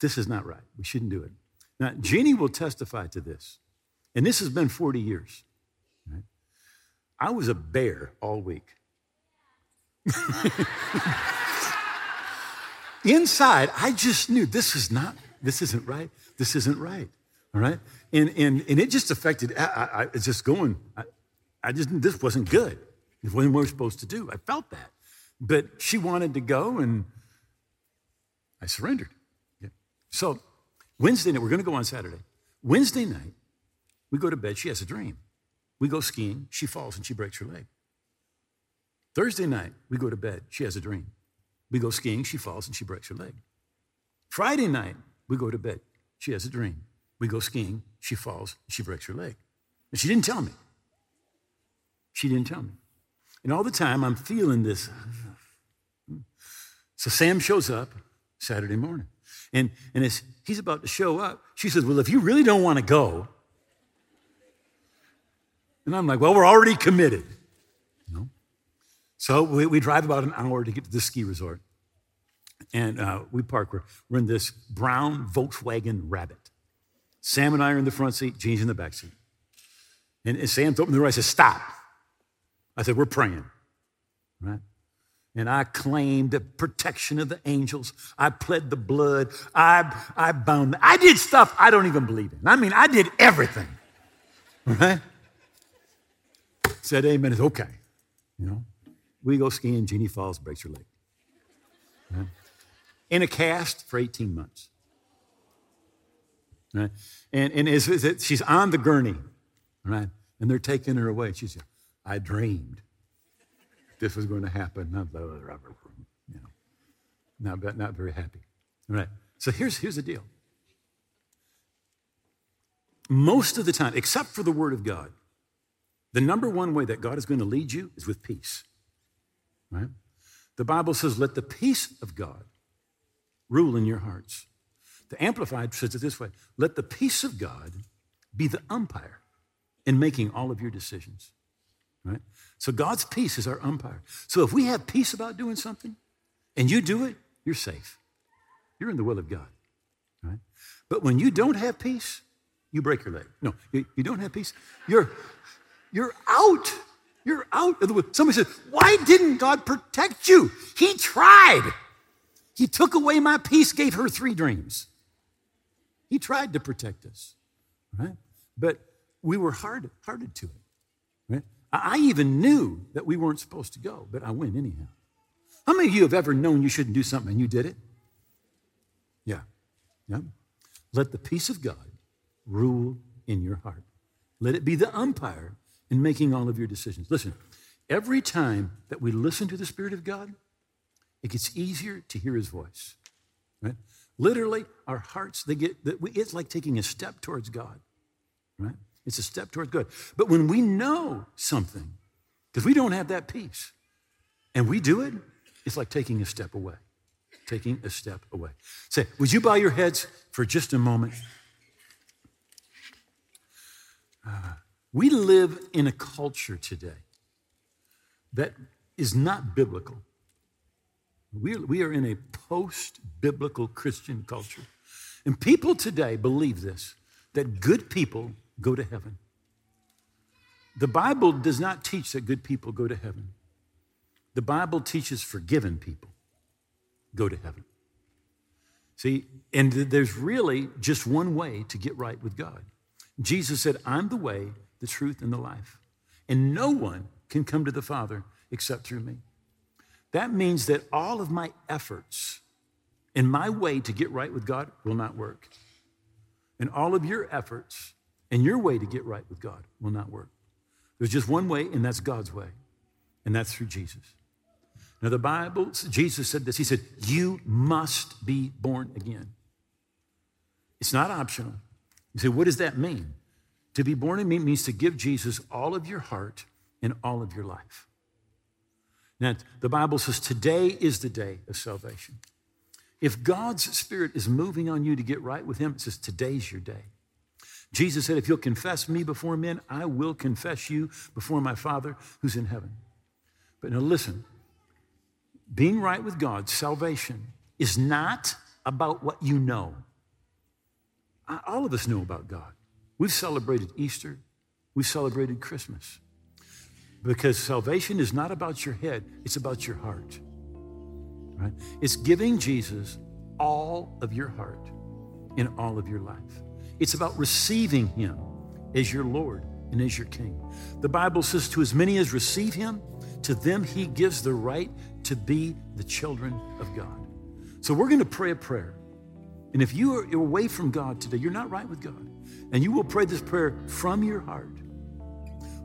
This 0.00 0.18
is 0.18 0.26
not 0.26 0.46
right. 0.46 0.62
We 0.76 0.84
shouldn't 0.84 1.10
do 1.10 1.22
it. 1.22 1.30
Now, 1.78 1.92
Jeannie 2.00 2.34
will 2.34 2.48
testify 2.48 3.06
to 3.08 3.20
this. 3.20 3.58
And 4.14 4.26
this 4.26 4.40
has 4.40 4.48
been 4.48 4.68
40 4.68 4.98
years. 5.00 5.44
Right? 6.10 6.24
I 7.20 7.30
was 7.30 7.48
a 7.48 7.54
bear 7.54 8.12
all 8.20 8.40
week. 8.40 8.66
Inside, 13.04 13.70
I 13.76 13.92
just 13.92 14.28
knew 14.28 14.44
this 14.46 14.74
is 14.74 14.90
not, 14.90 15.14
this 15.40 15.62
isn't 15.62 15.86
right. 15.86 16.10
This 16.36 16.56
isn't 16.56 16.78
right. 16.78 17.08
All 17.54 17.60
right. 17.60 17.78
And, 18.12 18.30
and, 18.36 18.64
and 18.68 18.80
it 18.80 18.90
just 18.90 19.10
affected, 19.10 19.54
I, 19.56 19.64
I, 19.64 20.02
it's 20.14 20.24
just 20.24 20.44
going, 20.44 20.76
I, 20.96 21.04
I 21.62 21.72
just, 21.72 21.88
this 22.00 22.20
wasn't 22.22 22.50
good. 22.50 22.78
It 23.22 23.32
wasn't 23.32 23.52
what 23.52 23.60
we 23.60 23.64
were 23.64 23.66
supposed 23.66 24.00
to 24.00 24.06
do. 24.06 24.30
I 24.32 24.36
felt 24.36 24.70
that. 24.70 24.90
But 25.40 25.80
she 25.80 25.98
wanted 25.98 26.34
to 26.34 26.40
go 26.40 26.78
and 26.78 27.04
I 28.62 28.66
surrendered. 28.66 29.10
Yeah. 29.60 29.68
So 30.10 30.40
Wednesday 30.98 31.32
night, 31.32 31.42
we're 31.42 31.48
going 31.48 31.60
to 31.60 31.64
go 31.64 31.74
on 31.74 31.84
Saturday. 31.84 32.22
Wednesday 32.62 33.04
night, 33.04 33.34
we 34.10 34.18
go 34.18 34.30
to 34.30 34.36
bed. 34.36 34.58
She 34.58 34.68
has 34.68 34.80
a 34.80 34.86
dream. 34.86 35.18
We 35.80 35.88
go 35.88 36.00
skiing. 36.00 36.48
She 36.50 36.66
falls 36.66 36.96
and 36.96 37.06
she 37.06 37.14
breaks 37.14 37.38
her 37.38 37.46
leg. 37.46 37.66
Thursday 39.14 39.46
night, 39.46 39.72
we 39.90 39.96
go 39.96 40.10
to 40.10 40.16
bed. 40.16 40.42
She 40.48 40.64
has 40.64 40.76
a 40.76 40.80
dream. 40.80 41.12
We 41.70 41.78
go 41.78 41.90
skiing. 41.90 42.22
She 42.24 42.36
falls 42.36 42.66
and 42.66 42.74
she 42.74 42.84
breaks 42.84 43.08
her 43.08 43.14
leg. 43.14 43.34
Friday 44.30 44.68
night, 44.68 44.96
we 45.28 45.36
go 45.36 45.50
to 45.50 45.58
bed. 45.58 45.80
She 46.18 46.32
has 46.32 46.44
a 46.44 46.50
dream. 46.50 46.82
We 47.20 47.28
go 47.28 47.40
skiing. 47.40 47.82
She 48.00 48.14
falls 48.14 48.56
and 48.66 48.72
she 48.74 48.82
breaks 48.82 49.06
her 49.06 49.14
leg. 49.14 49.36
And 49.92 50.00
she 50.00 50.08
didn't 50.08 50.24
tell 50.24 50.42
me. 50.42 50.52
She 52.18 52.28
didn't 52.28 52.48
tell 52.48 52.62
me. 52.62 52.72
And 53.44 53.52
all 53.52 53.62
the 53.62 53.70
time, 53.70 54.02
I'm 54.02 54.16
feeling 54.16 54.64
this. 54.64 54.90
So 56.96 57.10
Sam 57.10 57.38
shows 57.38 57.70
up 57.70 57.90
Saturday 58.40 58.74
morning. 58.74 59.06
And, 59.52 59.70
and 59.94 60.04
as 60.04 60.24
he's 60.44 60.58
about 60.58 60.82
to 60.82 60.88
show 60.88 61.20
up, 61.20 61.40
she 61.54 61.68
says, 61.68 61.84
Well, 61.84 62.00
if 62.00 62.08
you 62.08 62.18
really 62.18 62.42
don't 62.42 62.64
want 62.64 62.76
to 62.80 62.84
go, 62.84 63.28
and 65.86 65.94
I'm 65.94 66.08
like, 66.08 66.18
well, 66.18 66.34
we're 66.34 66.44
already 66.44 66.74
committed. 66.74 67.22
You 68.08 68.14
know? 68.14 68.28
So 69.16 69.44
we, 69.44 69.66
we 69.66 69.78
drive 69.78 70.04
about 70.04 70.24
an 70.24 70.34
hour 70.36 70.64
to 70.64 70.72
get 70.72 70.84
to 70.86 70.90
the 70.90 71.00
ski 71.00 71.22
resort. 71.22 71.60
And 72.74 72.98
uh, 72.98 73.20
we 73.30 73.42
park, 73.42 73.72
we're, 73.72 73.84
we're 74.10 74.18
in 74.18 74.26
this 74.26 74.50
brown 74.50 75.28
Volkswagen 75.32 76.02
Rabbit. 76.08 76.50
Sam 77.20 77.54
and 77.54 77.62
I 77.62 77.70
are 77.70 77.78
in 77.78 77.84
the 77.84 77.92
front 77.92 78.14
seat, 78.14 78.38
Jean's 78.38 78.60
in 78.60 78.66
the 78.66 78.74
back 78.74 78.92
seat. 78.92 79.12
And, 80.24 80.36
and 80.36 80.50
Sam's 80.50 80.80
opened 80.80 80.94
the 80.94 80.98
door, 80.98 81.06
I 81.06 81.10
said, 81.10 81.22
stop. 81.22 81.62
I 82.78 82.82
said, 82.82 82.96
we're 82.96 83.06
praying, 83.06 83.44
right? 84.40 84.60
And 85.34 85.50
I 85.50 85.64
claimed 85.64 86.30
the 86.30 86.38
protection 86.38 87.18
of 87.18 87.28
the 87.28 87.40
angels. 87.44 87.92
I 88.16 88.30
pled 88.30 88.70
the 88.70 88.76
blood. 88.76 89.32
I, 89.52 89.92
I 90.16 90.30
bound. 90.30 90.76
I 90.80 90.96
did 90.96 91.18
stuff 91.18 91.54
I 91.58 91.70
don't 91.70 91.86
even 91.86 92.06
believe 92.06 92.32
in. 92.32 92.38
I 92.46 92.54
mean, 92.54 92.72
I 92.72 92.86
did 92.86 93.10
everything, 93.18 93.66
right? 94.64 95.00
said 96.82 97.04
amen. 97.04 97.32
It's 97.32 97.40
okay. 97.40 97.68
You 98.38 98.46
know, 98.46 98.64
we 99.24 99.38
go 99.38 99.50
skiing. 99.50 99.84
Jeannie 99.84 100.06
falls, 100.06 100.38
breaks 100.38 100.62
her 100.62 100.70
leg. 100.70 100.84
Right? 102.10 102.26
In 103.10 103.22
a 103.22 103.26
cast 103.26 103.88
for 103.88 103.98
18 103.98 104.34
months. 104.34 104.68
Right? 106.72 106.90
And, 107.32 107.52
and 107.52 107.68
is, 107.68 107.88
is 107.88 108.04
it, 108.04 108.20
she's 108.20 108.42
on 108.42 108.70
the 108.70 108.78
gurney, 108.78 109.16
right? 109.84 110.08
And 110.40 110.48
they're 110.48 110.58
taking 110.58 110.96
her 110.96 111.08
away. 111.08 111.32
She 111.32 111.48
said, 111.48 111.64
I 112.08 112.18
dreamed 112.18 112.80
this 114.00 114.16
was 114.16 114.24
going 114.26 114.42
to 114.42 114.48
happen. 114.48 114.88
Not, 114.90 115.08
you 115.12 116.40
know, 117.40 117.56
not, 117.60 117.76
not 117.76 117.92
very 117.94 118.12
happy. 118.12 118.40
Right. 118.88 119.08
So 119.36 119.50
here's, 119.50 119.78
here's 119.78 119.96
the 119.96 120.02
deal. 120.02 120.22
Most 123.10 123.58
of 123.58 123.66
the 123.66 123.72
time, 123.72 123.92
except 123.94 124.30
for 124.30 124.42
the 124.42 124.52
Word 124.52 124.72
of 124.72 124.84
God, 124.84 125.10
the 126.12 126.20
number 126.20 126.48
one 126.48 126.74
way 126.74 126.84
that 126.86 127.00
God 127.00 127.18
is 127.18 127.26
going 127.26 127.40
to 127.40 127.44
lead 127.44 127.72
you 127.72 127.90
is 127.96 128.06
with 128.06 128.22
peace. 128.22 128.64
Right? 129.70 129.88
The 130.56 130.64
Bible 130.64 130.94
says, 130.94 131.18
let 131.18 131.34
the 131.34 131.42
peace 131.42 131.94
of 132.02 132.14
God 132.14 132.44
rule 133.50 133.76
in 133.76 133.84
your 133.84 133.98
hearts. 133.98 134.46
The 135.10 135.22
Amplified 135.22 135.74
says 135.74 135.94
it 135.94 136.00
this 136.00 136.18
way 136.18 136.28
let 136.56 136.76
the 136.76 136.82
peace 136.82 137.24
of 137.24 137.38
God 137.38 137.72
be 138.36 138.48
the 138.48 138.62
umpire 138.68 139.20
in 139.86 139.98
making 139.98 140.30
all 140.30 140.50
of 140.50 140.60
your 140.60 140.70
decisions. 140.70 141.30
Right? 142.08 142.20
So 142.56 142.72
God's 142.72 143.04
peace 143.04 143.38
is 143.38 143.46
our 143.46 143.60
umpire. 143.62 144.02
So 144.26 144.42
if 144.42 144.52
we 144.52 144.64
have 144.64 144.86
peace 144.86 145.12
about 145.12 145.36
doing 145.36 145.56
something 145.56 145.96
and 146.56 146.70
you 146.70 146.80
do 146.80 147.04
it, 147.04 147.16
you're 147.44 147.54
safe. 147.54 147.98
You're 148.80 148.90
in 148.90 148.96
the 148.96 149.04
will 149.04 149.18
of 149.18 149.28
God. 149.28 149.46
Right? 150.22 150.38
But 150.88 151.02
when 151.02 151.18
you 151.18 151.30
don't 151.30 151.56
have 151.56 151.78
peace, 151.78 152.22
you 152.72 152.82
break 152.82 153.04
your 153.04 153.14
leg. 153.14 153.26
No, 153.42 153.54
you, 153.72 153.84
you 153.96 154.02
don't 154.02 154.20
have 154.20 154.32
peace. 154.32 154.52
You're 154.86 155.10
you're 155.92 156.14
out. 156.26 156.72
You're 157.24 157.46
out 157.52 157.82
of 157.82 157.88
the 157.88 158.04
Somebody 158.12 158.36
says, 158.36 158.46
Why 158.70 158.96
didn't 159.04 159.36
God 159.38 159.66
protect 159.66 160.28
you? 160.28 160.50
He 160.76 160.94
tried. 160.94 161.72
He 162.54 162.66
took 162.66 162.94
away 162.94 163.20
my 163.20 163.38
peace, 163.38 163.72
gave 163.72 163.94
her 163.94 164.08
three 164.08 164.34
dreams. 164.34 164.86
He 166.08 166.18
tried 166.18 166.54
to 166.54 166.60
protect 166.60 167.04
us, 167.04 167.34
right? 167.96 168.16
But 168.56 168.78
we 169.22 169.36
were 169.36 169.52
hard, 169.52 169.90
hearted 170.06 170.34
to 170.36 170.46
it? 170.46 170.67
I 171.72 171.98
even 171.98 172.40
knew 172.40 172.86
that 172.94 173.06
we 173.06 173.16
weren't 173.16 173.40
supposed 173.40 173.72
to 173.74 173.78
go, 173.78 174.08
but 174.10 174.22
I 174.22 174.30
went 174.30 174.56
anyhow. 174.56 174.88
How 175.66 175.74
many 175.74 175.88
of 175.88 175.94
you 175.94 176.02
have 176.02 176.14
ever 176.14 176.32
known 176.32 176.62
you 176.62 176.68
shouldn't 176.68 176.94
do 176.94 177.02
something 177.02 177.32
and 177.32 177.40
you 177.40 177.48
did 177.48 177.66
it? 177.66 177.76
Yeah. 179.24 179.40
Yeah. 180.08 180.20
Let 180.94 181.12
the 181.12 181.18
peace 181.18 181.50
of 181.50 181.60
God 181.60 181.92
rule 182.46 182.96
in 183.26 183.42
your 183.42 183.56
heart. 183.56 183.84
Let 184.40 184.54
it 184.54 184.64
be 184.64 184.76
the 184.76 184.96
umpire 184.96 185.56
in 185.90 186.00
making 186.00 186.32
all 186.32 186.48
of 186.48 186.58
your 186.58 186.66
decisions. 186.66 187.10
Listen, 187.10 187.34
every 187.90 188.22
time 188.22 188.78
that 188.88 189.02
we 189.02 189.12
listen 189.12 189.48
to 189.48 189.56
the 189.58 189.66
Spirit 189.66 189.92
of 189.92 190.04
God, 190.04 190.32
it 191.22 191.30
gets 191.30 191.54
easier 191.56 192.02
to 192.08 192.18
hear 192.18 192.34
his 192.34 192.48
voice. 192.48 192.94
Right? 193.60 193.74
Literally, 194.16 194.64
our 194.86 194.98
hearts, 194.98 195.44
they 195.44 195.54
get, 195.54 195.76
it's 195.84 196.32
like 196.32 196.48
taking 196.48 196.78
a 196.78 196.82
step 196.82 197.20
towards 197.20 197.50
God. 197.50 197.80
Right? 198.58 198.76
It's 199.08 199.18
a 199.18 199.22
step 199.22 199.50
towards 199.50 199.70
good. 199.70 199.86
But 200.18 200.28
when 200.28 200.48
we 200.48 200.60
know 200.60 201.24
something, 201.34 201.94
because 202.52 202.66
we 202.66 202.74
don't 202.74 202.92
have 202.92 203.08
that 203.08 203.26
peace, 203.26 203.72
and 204.54 204.68
we 204.68 204.80
do 204.80 205.00
it, 205.00 205.14
it's 205.64 205.78
like 205.78 205.88
taking 205.88 206.20
a 206.20 206.26
step 206.26 206.54
away. 206.54 206.74
Taking 207.46 207.80
a 207.82 207.88
step 207.88 208.26
away. 208.32 208.50
Say, 208.90 209.06
would 209.18 209.32
you 209.32 209.40
bow 209.40 209.54
your 209.54 209.70
heads 209.70 210.06
for 210.30 210.44
just 210.44 210.74
a 210.74 210.78
moment? 210.78 211.14
Uh, 214.26 214.52
we 214.92 215.08
live 215.08 215.58
in 215.72 215.86
a 215.86 215.92
culture 215.92 216.58
today 216.58 217.00
that 218.34 218.52
is 218.98 219.14
not 219.14 219.54
biblical. 219.54 219.96
We 221.32 221.56
we 221.56 221.82
are 221.82 221.92
in 221.92 222.04
a 222.04 222.16
post 222.16 223.00
biblical 223.22 223.68
Christian 223.68 224.24
culture. 224.26 224.66
And 225.24 225.40
people 225.40 225.74
today 225.74 226.16
believe 226.16 226.60
this 226.60 226.94
that 227.32 227.60
good 227.60 227.88
people 227.88 228.32
go 228.60 228.74
to 228.74 228.84
heaven. 228.84 229.18
The 230.76 230.88
Bible 230.88 231.32
does 231.32 231.58
not 231.58 231.84
teach 231.84 232.12
that 232.12 232.22
good 232.22 232.44
people 232.44 232.72
go 232.72 232.86
to 232.86 232.94
heaven. 232.94 233.34
The 234.34 234.42
Bible 234.42 234.80
teaches 234.80 235.22
forgiven 235.22 235.78
people 235.78 236.10
go 237.14 237.28
to 237.28 237.36
heaven. 237.36 237.64
See, 238.96 239.26
and 239.52 239.72
there's 239.72 240.16
really 240.16 240.68
just 240.80 241.06
one 241.06 241.34
way 241.34 241.64
to 241.68 241.78
get 241.78 241.96
right 241.96 242.22
with 242.22 242.36
God. 242.36 242.64
Jesus 243.20 243.60
said, 243.60 243.76
I'm 243.84 244.08
the 244.08 244.16
way, 244.16 244.48
the 244.80 244.86
truth, 244.86 245.22
and 245.22 245.32
the 245.32 245.38
life. 245.38 245.78
And 246.28 246.54
no 246.54 246.70
one 246.70 247.08
can 247.28 247.44
come 247.44 247.64
to 247.64 247.72
the 247.72 247.82
Father 247.82 248.24
except 248.50 248.86
through 248.86 249.00
me. 249.00 249.16
That 250.12 250.32
means 250.32 250.66
that 250.66 250.84
all 250.92 251.20
of 251.20 251.30
my 251.30 251.52
efforts 251.68 252.40
in 253.14 253.26
my 253.26 253.48
way 253.48 253.80
to 253.80 253.92
get 253.92 254.10
right 254.10 254.32
with 254.32 254.46
God 254.46 254.70
will 254.84 254.94
not 254.94 255.16
work. 255.16 255.48
And 256.60 256.70
all 256.70 256.94
of 256.94 257.04
your 257.04 257.28
efforts 257.34 257.94
and 258.30 258.42
your 258.42 258.58
way 258.58 258.78
to 258.78 258.86
get 258.86 259.04
right 259.04 259.24
with 259.28 259.40
God 259.40 259.64
will 259.80 259.90
not 259.90 260.10
work. 260.10 260.28
There's 260.98 261.10
just 261.10 261.28
one 261.28 261.48
way, 261.48 261.62
and 261.62 261.84
that's 261.84 262.00
God's 262.00 262.32
way, 262.32 262.48
and 263.24 263.34
that's 263.34 263.52
through 263.52 263.68
Jesus. 263.68 264.14
Now, 265.00 265.08
the 265.10 265.18
Bible, 265.18 265.66
Jesus 265.66 266.28
said 266.28 266.44
this 266.44 266.56
He 266.56 266.64
said, 266.64 266.80
You 267.06 267.40
must 267.44 268.26
be 268.26 268.52
born 268.60 268.92
again. 268.96 269.30
It's 270.80 270.92
not 270.92 271.10
optional. 271.10 271.54
You 272.14 272.20
say, 272.20 272.28
What 272.28 272.44
does 272.44 272.56
that 272.56 272.76
mean? 272.76 273.14
To 273.74 273.84
be 273.84 273.94
born 273.94 274.18
again 274.18 274.44
means 274.44 274.64
to 274.64 274.72
give 274.72 274.96
Jesus 274.96 275.40
all 275.52 275.74
of 275.74 275.86
your 275.86 276.00
heart 276.00 276.44
and 276.82 276.94
all 277.04 277.22
of 277.22 277.32
your 277.34 277.44
life. 277.44 277.86
Now, 279.20 279.36
the 279.60 279.68
Bible 279.68 279.98
says 279.98 280.20
today 280.20 280.66
is 280.80 281.00
the 281.00 281.08
day 281.08 281.40
of 281.48 281.56
salvation. 281.56 282.18
If 283.00 283.22
God's 283.22 283.76
Spirit 283.76 284.12
is 284.14 284.28
moving 284.28 284.68
on 284.68 284.84
you 284.84 284.96
to 284.96 285.02
get 285.02 285.20
right 285.22 285.44
with 285.44 285.58
Him, 285.58 285.72
it 285.72 285.80
says 285.80 285.96
today's 285.96 286.50
your 286.50 286.60
day. 286.60 286.86
Jesus 287.72 288.06
said, 288.06 288.16
If 288.16 288.28
you'll 288.28 288.38
confess 288.38 288.88
me 288.88 289.04
before 289.04 289.36
men, 289.36 289.60
I 289.68 289.84
will 289.84 290.14
confess 290.14 290.70
you 290.70 290.90
before 291.14 291.40
my 291.40 291.54
Father 291.54 291.96
who's 292.20 292.36
in 292.36 292.46
heaven. 292.46 292.72
But 293.60 293.72
now 293.72 293.80
listen, 293.80 294.24
being 295.54 295.80
right 295.80 296.02
with 296.02 296.18
God, 296.18 296.48
salvation, 296.48 297.32
is 297.58 297.76
not 297.76 298.34
about 298.64 299.02
what 299.02 299.22
you 299.22 299.38
know. 299.38 299.74
All 301.46 301.66
of 301.66 301.72
us 301.72 301.86
know 301.86 302.00
about 302.00 302.28
God. 302.28 302.52
We've 302.96 303.12
celebrated 303.12 303.70
Easter, 303.76 304.18
we've 304.74 304.86
celebrated 304.86 305.40
Christmas. 305.40 305.98
Because 307.02 307.38
salvation 307.38 308.00
is 308.00 308.12
not 308.12 308.32
about 308.32 308.66
your 308.66 308.74
head, 308.74 309.04
it's 309.24 309.36
about 309.36 309.66
your 309.66 309.76
heart. 309.76 310.18
Right? 311.36 311.52
It's 311.80 311.94
giving 311.94 312.38
Jesus 312.38 312.98
all 313.38 313.96
of 314.02 314.12
your 314.12 314.28
heart 314.28 314.70
in 315.36 315.46
all 315.58 315.78
of 315.78 315.86
your 315.86 316.00
life. 316.00 316.42
It's 316.80 316.94
about 316.94 317.18
receiving 317.18 317.88
him 317.88 318.18
as 318.74 318.92
your 318.92 319.04
Lord 319.04 319.44
and 319.72 319.80
as 319.80 319.98
your 319.98 320.06
King. 320.08 320.40
The 320.80 320.88
Bible 320.88 321.22
says, 321.22 321.48
To 321.50 321.60
as 321.60 321.74
many 321.74 321.98
as 321.98 322.12
receive 322.12 322.54
him, 322.54 322.80
to 323.22 323.34
them 323.34 323.64
he 323.64 323.86
gives 323.86 324.22
the 324.22 324.32
right 324.32 324.70
to 325.04 325.16
be 325.16 325.56
the 325.76 325.84
children 325.84 326.38
of 326.60 326.74
God. 326.74 327.06
So 327.60 327.74
we're 327.74 327.88
going 327.88 327.98
to 327.98 328.04
pray 328.04 328.30
a 328.30 328.36
prayer. 328.36 328.74
And 329.52 329.62
if 329.62 329.74
you 329.74 329.96
are 329.96 330.14
away 330.14 330.48
from 330.48 330.70
God 330.70 331.00
today, 331.00 331.16
you're 331.16 331.32
not 331.32 331.50
right 331.50 331.68
with 331.68 331.80
God, 331.80 332.08
and 332.52 332.62
you 332.62 332.70
will 332.70 332.84
pray 332.84 333.06
this 333.06 333.20
prayer 333.20 333.56
from 333.66 334.02
your 334.02 334.20
heart. 334.20 334.50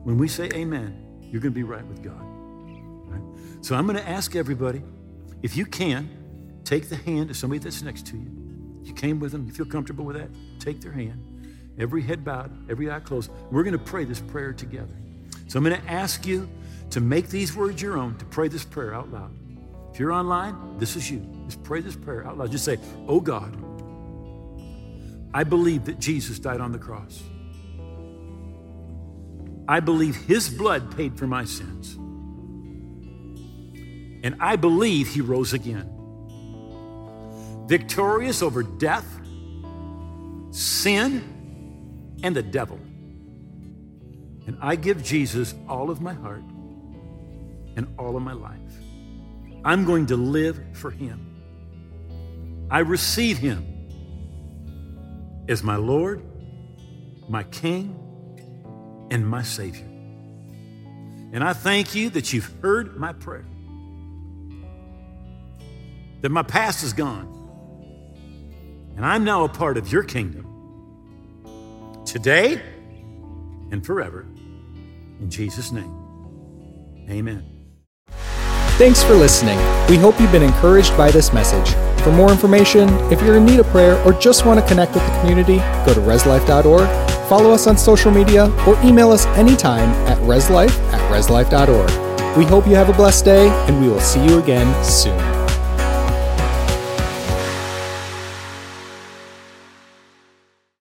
When 0.02 0.18
we 0.18 0.28
say 0.28 0.48
amen, 0.54 1.20
you're 1.20 1.40
going 1.40 1.52
to 1.52 1.58
be 1.58 1.62
right 1.62 1.86
with 1.86 2.02
God. 2.02 2.22
Right? 2.22 3.64
So 3.64 3.74
I'm 3.74 3.86
going 3.86 3.98
to 3.98 4.08
ask 4.08 4.34
everybody 4.36 4.82
if 5.42 5.56
you 5.56 5.66
can, 5.66 6.08
take 6.64 6.88
the 6.88 6.96
hand 6.96 7.30
of 7.30 7.36
somebody 7.36 7.58
that's 7.58 7.82
next 7.82 8.06
to 8.06 8.16
you. 8.16 8.43
You 8.84 8.94
came 8.94 9.18
with 9.20 9.32
them, 9.32 9.46
you 9.46 9.52
feel 9.52 9.66
comfortable 9.66 10.04
with 10.04 10.16
that, 10.16 10.30
take 10.58 10.80
their 10.80 10.92
hand. 10.92 11.22
Every 11.78 12.02
head 12.02 12.24
bowed, 12.24 12.70
every 12.70 12.90
eye 12.90 13.00
closed. 13.00 13.30
We're 13.50 13.64
going 13.64 13.78
to 13.78 13.84
pray 13.84 14.04
this 14.04 14.20
prayer 14.20 14.52
together. 14.52 14.94
So 15.48 15.58
I'm 15.58 15.64
going 15.64 15.80
to 15.80 15.90
ask 15.90 16.26
you 16.26 16.48
to 16.90 17.00
make 17.00 17.28
these 17.28 17.56
words 17.56 17.82
your 17.82 17.98
own, 17.98 18.16
to 18.18 18.24
pray 18.26 18.48
this 18.48 18.64
prayer 18.64 18.94
out 18.94 19.10
loud. 19.10 19.34
If 19.92 19.98
you're 20.00 20.12
online, 20.12 20.78
this 20.78 20.96
is 20.96 21.10
you. 21.10 21.24
Just 21.46 21.62
pray 21.62 21.80
this 21.80 21.96
prayer 21.96 22.26
out 22.26 22.38
loud. 22.38 22.50
Just 22.50 22.64
say, 22.64 22.78
Oh 23.08 23.20
God, 23.20 23.56
I 25.32 25.44
believe 25.44 25.84
that 25.86 25.98
Jesus 25.98 26.38
died 26.38 26.60
on 26.60 26.72
the 26.72 26.78
cross. 26.78 27.22
I 29.66 29.80
believe 29.80 30.16
his 30.16 30.48
blood 30.48 30.96
paid 30.96 31.18
for 31.18 31.26
my 31.26 31.44
sins. 31.44 31.94
And 34.24 34.36
I 34.40 34.56
believe 34.56 35.08
he 35.08 35.20
rose 35.20 35.52
again. 35.52 35.90
Victorious 37.66 38.42
over 38.42 38.62
death, 38.62 39.06
sin, 40.50 42.18
and 42.22 42.36
the 42.36 42.42
devil. 42.42 42.78
And 44.46 44.58
I 44.60 44.76
give 44.76 45.02
Jesus 45.02 45.54
all 45.68 45.90
of 45.90 46.00
my 46.00 46.12
heart 46.12 46.42
and 47.76 47.86
all 47.98 48.16
of 48.16 48.22
my 48.22 48.34
life. 48.34 48.58
I'm 49.64 49.84
going 49.84 50.06
to 50.06 50.16
live 50.16 50.62
for 50.74 50.90
him. 50.90 51.30
I 52.70 52.80
receive 52.80 53.38
him 53.38 53.64
as 55.48 55.62
my 55.62 55.76
Lord, 55.76 56.22
my 57.28 57.44
King, 57.44 57.96
and 59.10 59.26
my 59.26 59.42
Savior. 59.42 59.86
And 61.32 61.42
I 61.42 61.52
thank 61.52 61.94
you 61.94 62.10
that 62.10 62.32
you've 62.32 62.50
heard 62.60 62.96
my 62.96 63.12
prayer, 63.12 63.46
that 66.20 66.28
my 66.30 66.42
past 66.42 66.84
is 66.84 66.92
gone, 66.92 67.43
and 68.96 69.04
I'm 69.04 69.24
now 69.24 69.44
a 69.44 69.48
part 69.48 69.76
of 69.76 69.90
your 69.92 70.02
kingdom 70.02 70.46
today 72.04 72.60
and 73.70 73.84
forever. 73.84 74.26
In 75.20 75.30
Jesus' 75.30 75.72
name, 75.72 77.06
amen. 77.08 77.44
Thanks 78.76 79.02
for 79.02 79.14
listening. 79.14 79.58
We 79.88 79.96
hope 79.96 80.20
you've 80.20 80.32
been 80.32 80.42
encouraged 80.42 80.96
by 80.96 81.10
this 81.10 81.32
message. 81.32 81.74
For 82.02 82.10
more 82.10 82.30
information, 82.30 82.88
if 83.12 83.22
you're 83.22 83.36
in 83.36 83.46
need 83.46 83.60
of 83.60 83.66
prayer 83.66 83.96
or 84.04 84.12
just 84.12 84.44
want 84.44 84.60
to 84.60 84.66
connect 84.66 84.94
with 84.94 85.06
the 85.06 85.20
community, 85.20 85.58
go 85.86 85.94
to 85.94 86.00
reslife.org 86.00 87.04
Follow 87.28 87.52
us 87.52 87.66
on 87.66 87.78
social 87.78 88.10
media 88.10 88.50
or 88.66 88.80
email 88.84 89.10
us 89.10 89.24
anytime 89.38 89.88
at 90.06 90.18
reslife 90.18 90.78
at 90.92 91.00
reslife.org. 91.10 92.36
We 92.36 92.44
hope 92.44 92.66
you 92.66 92.74
have 92.74 92.88
a 92.88 92.92
blessed 92.92 93.24
day, 93.24 93.48
and 93.48 93.80
we 93.80 93.88
will 93.88 94.00
see 94.00 94.24
you 94.24 94.38
again 94.38 94.84
soon. 94.84 95.33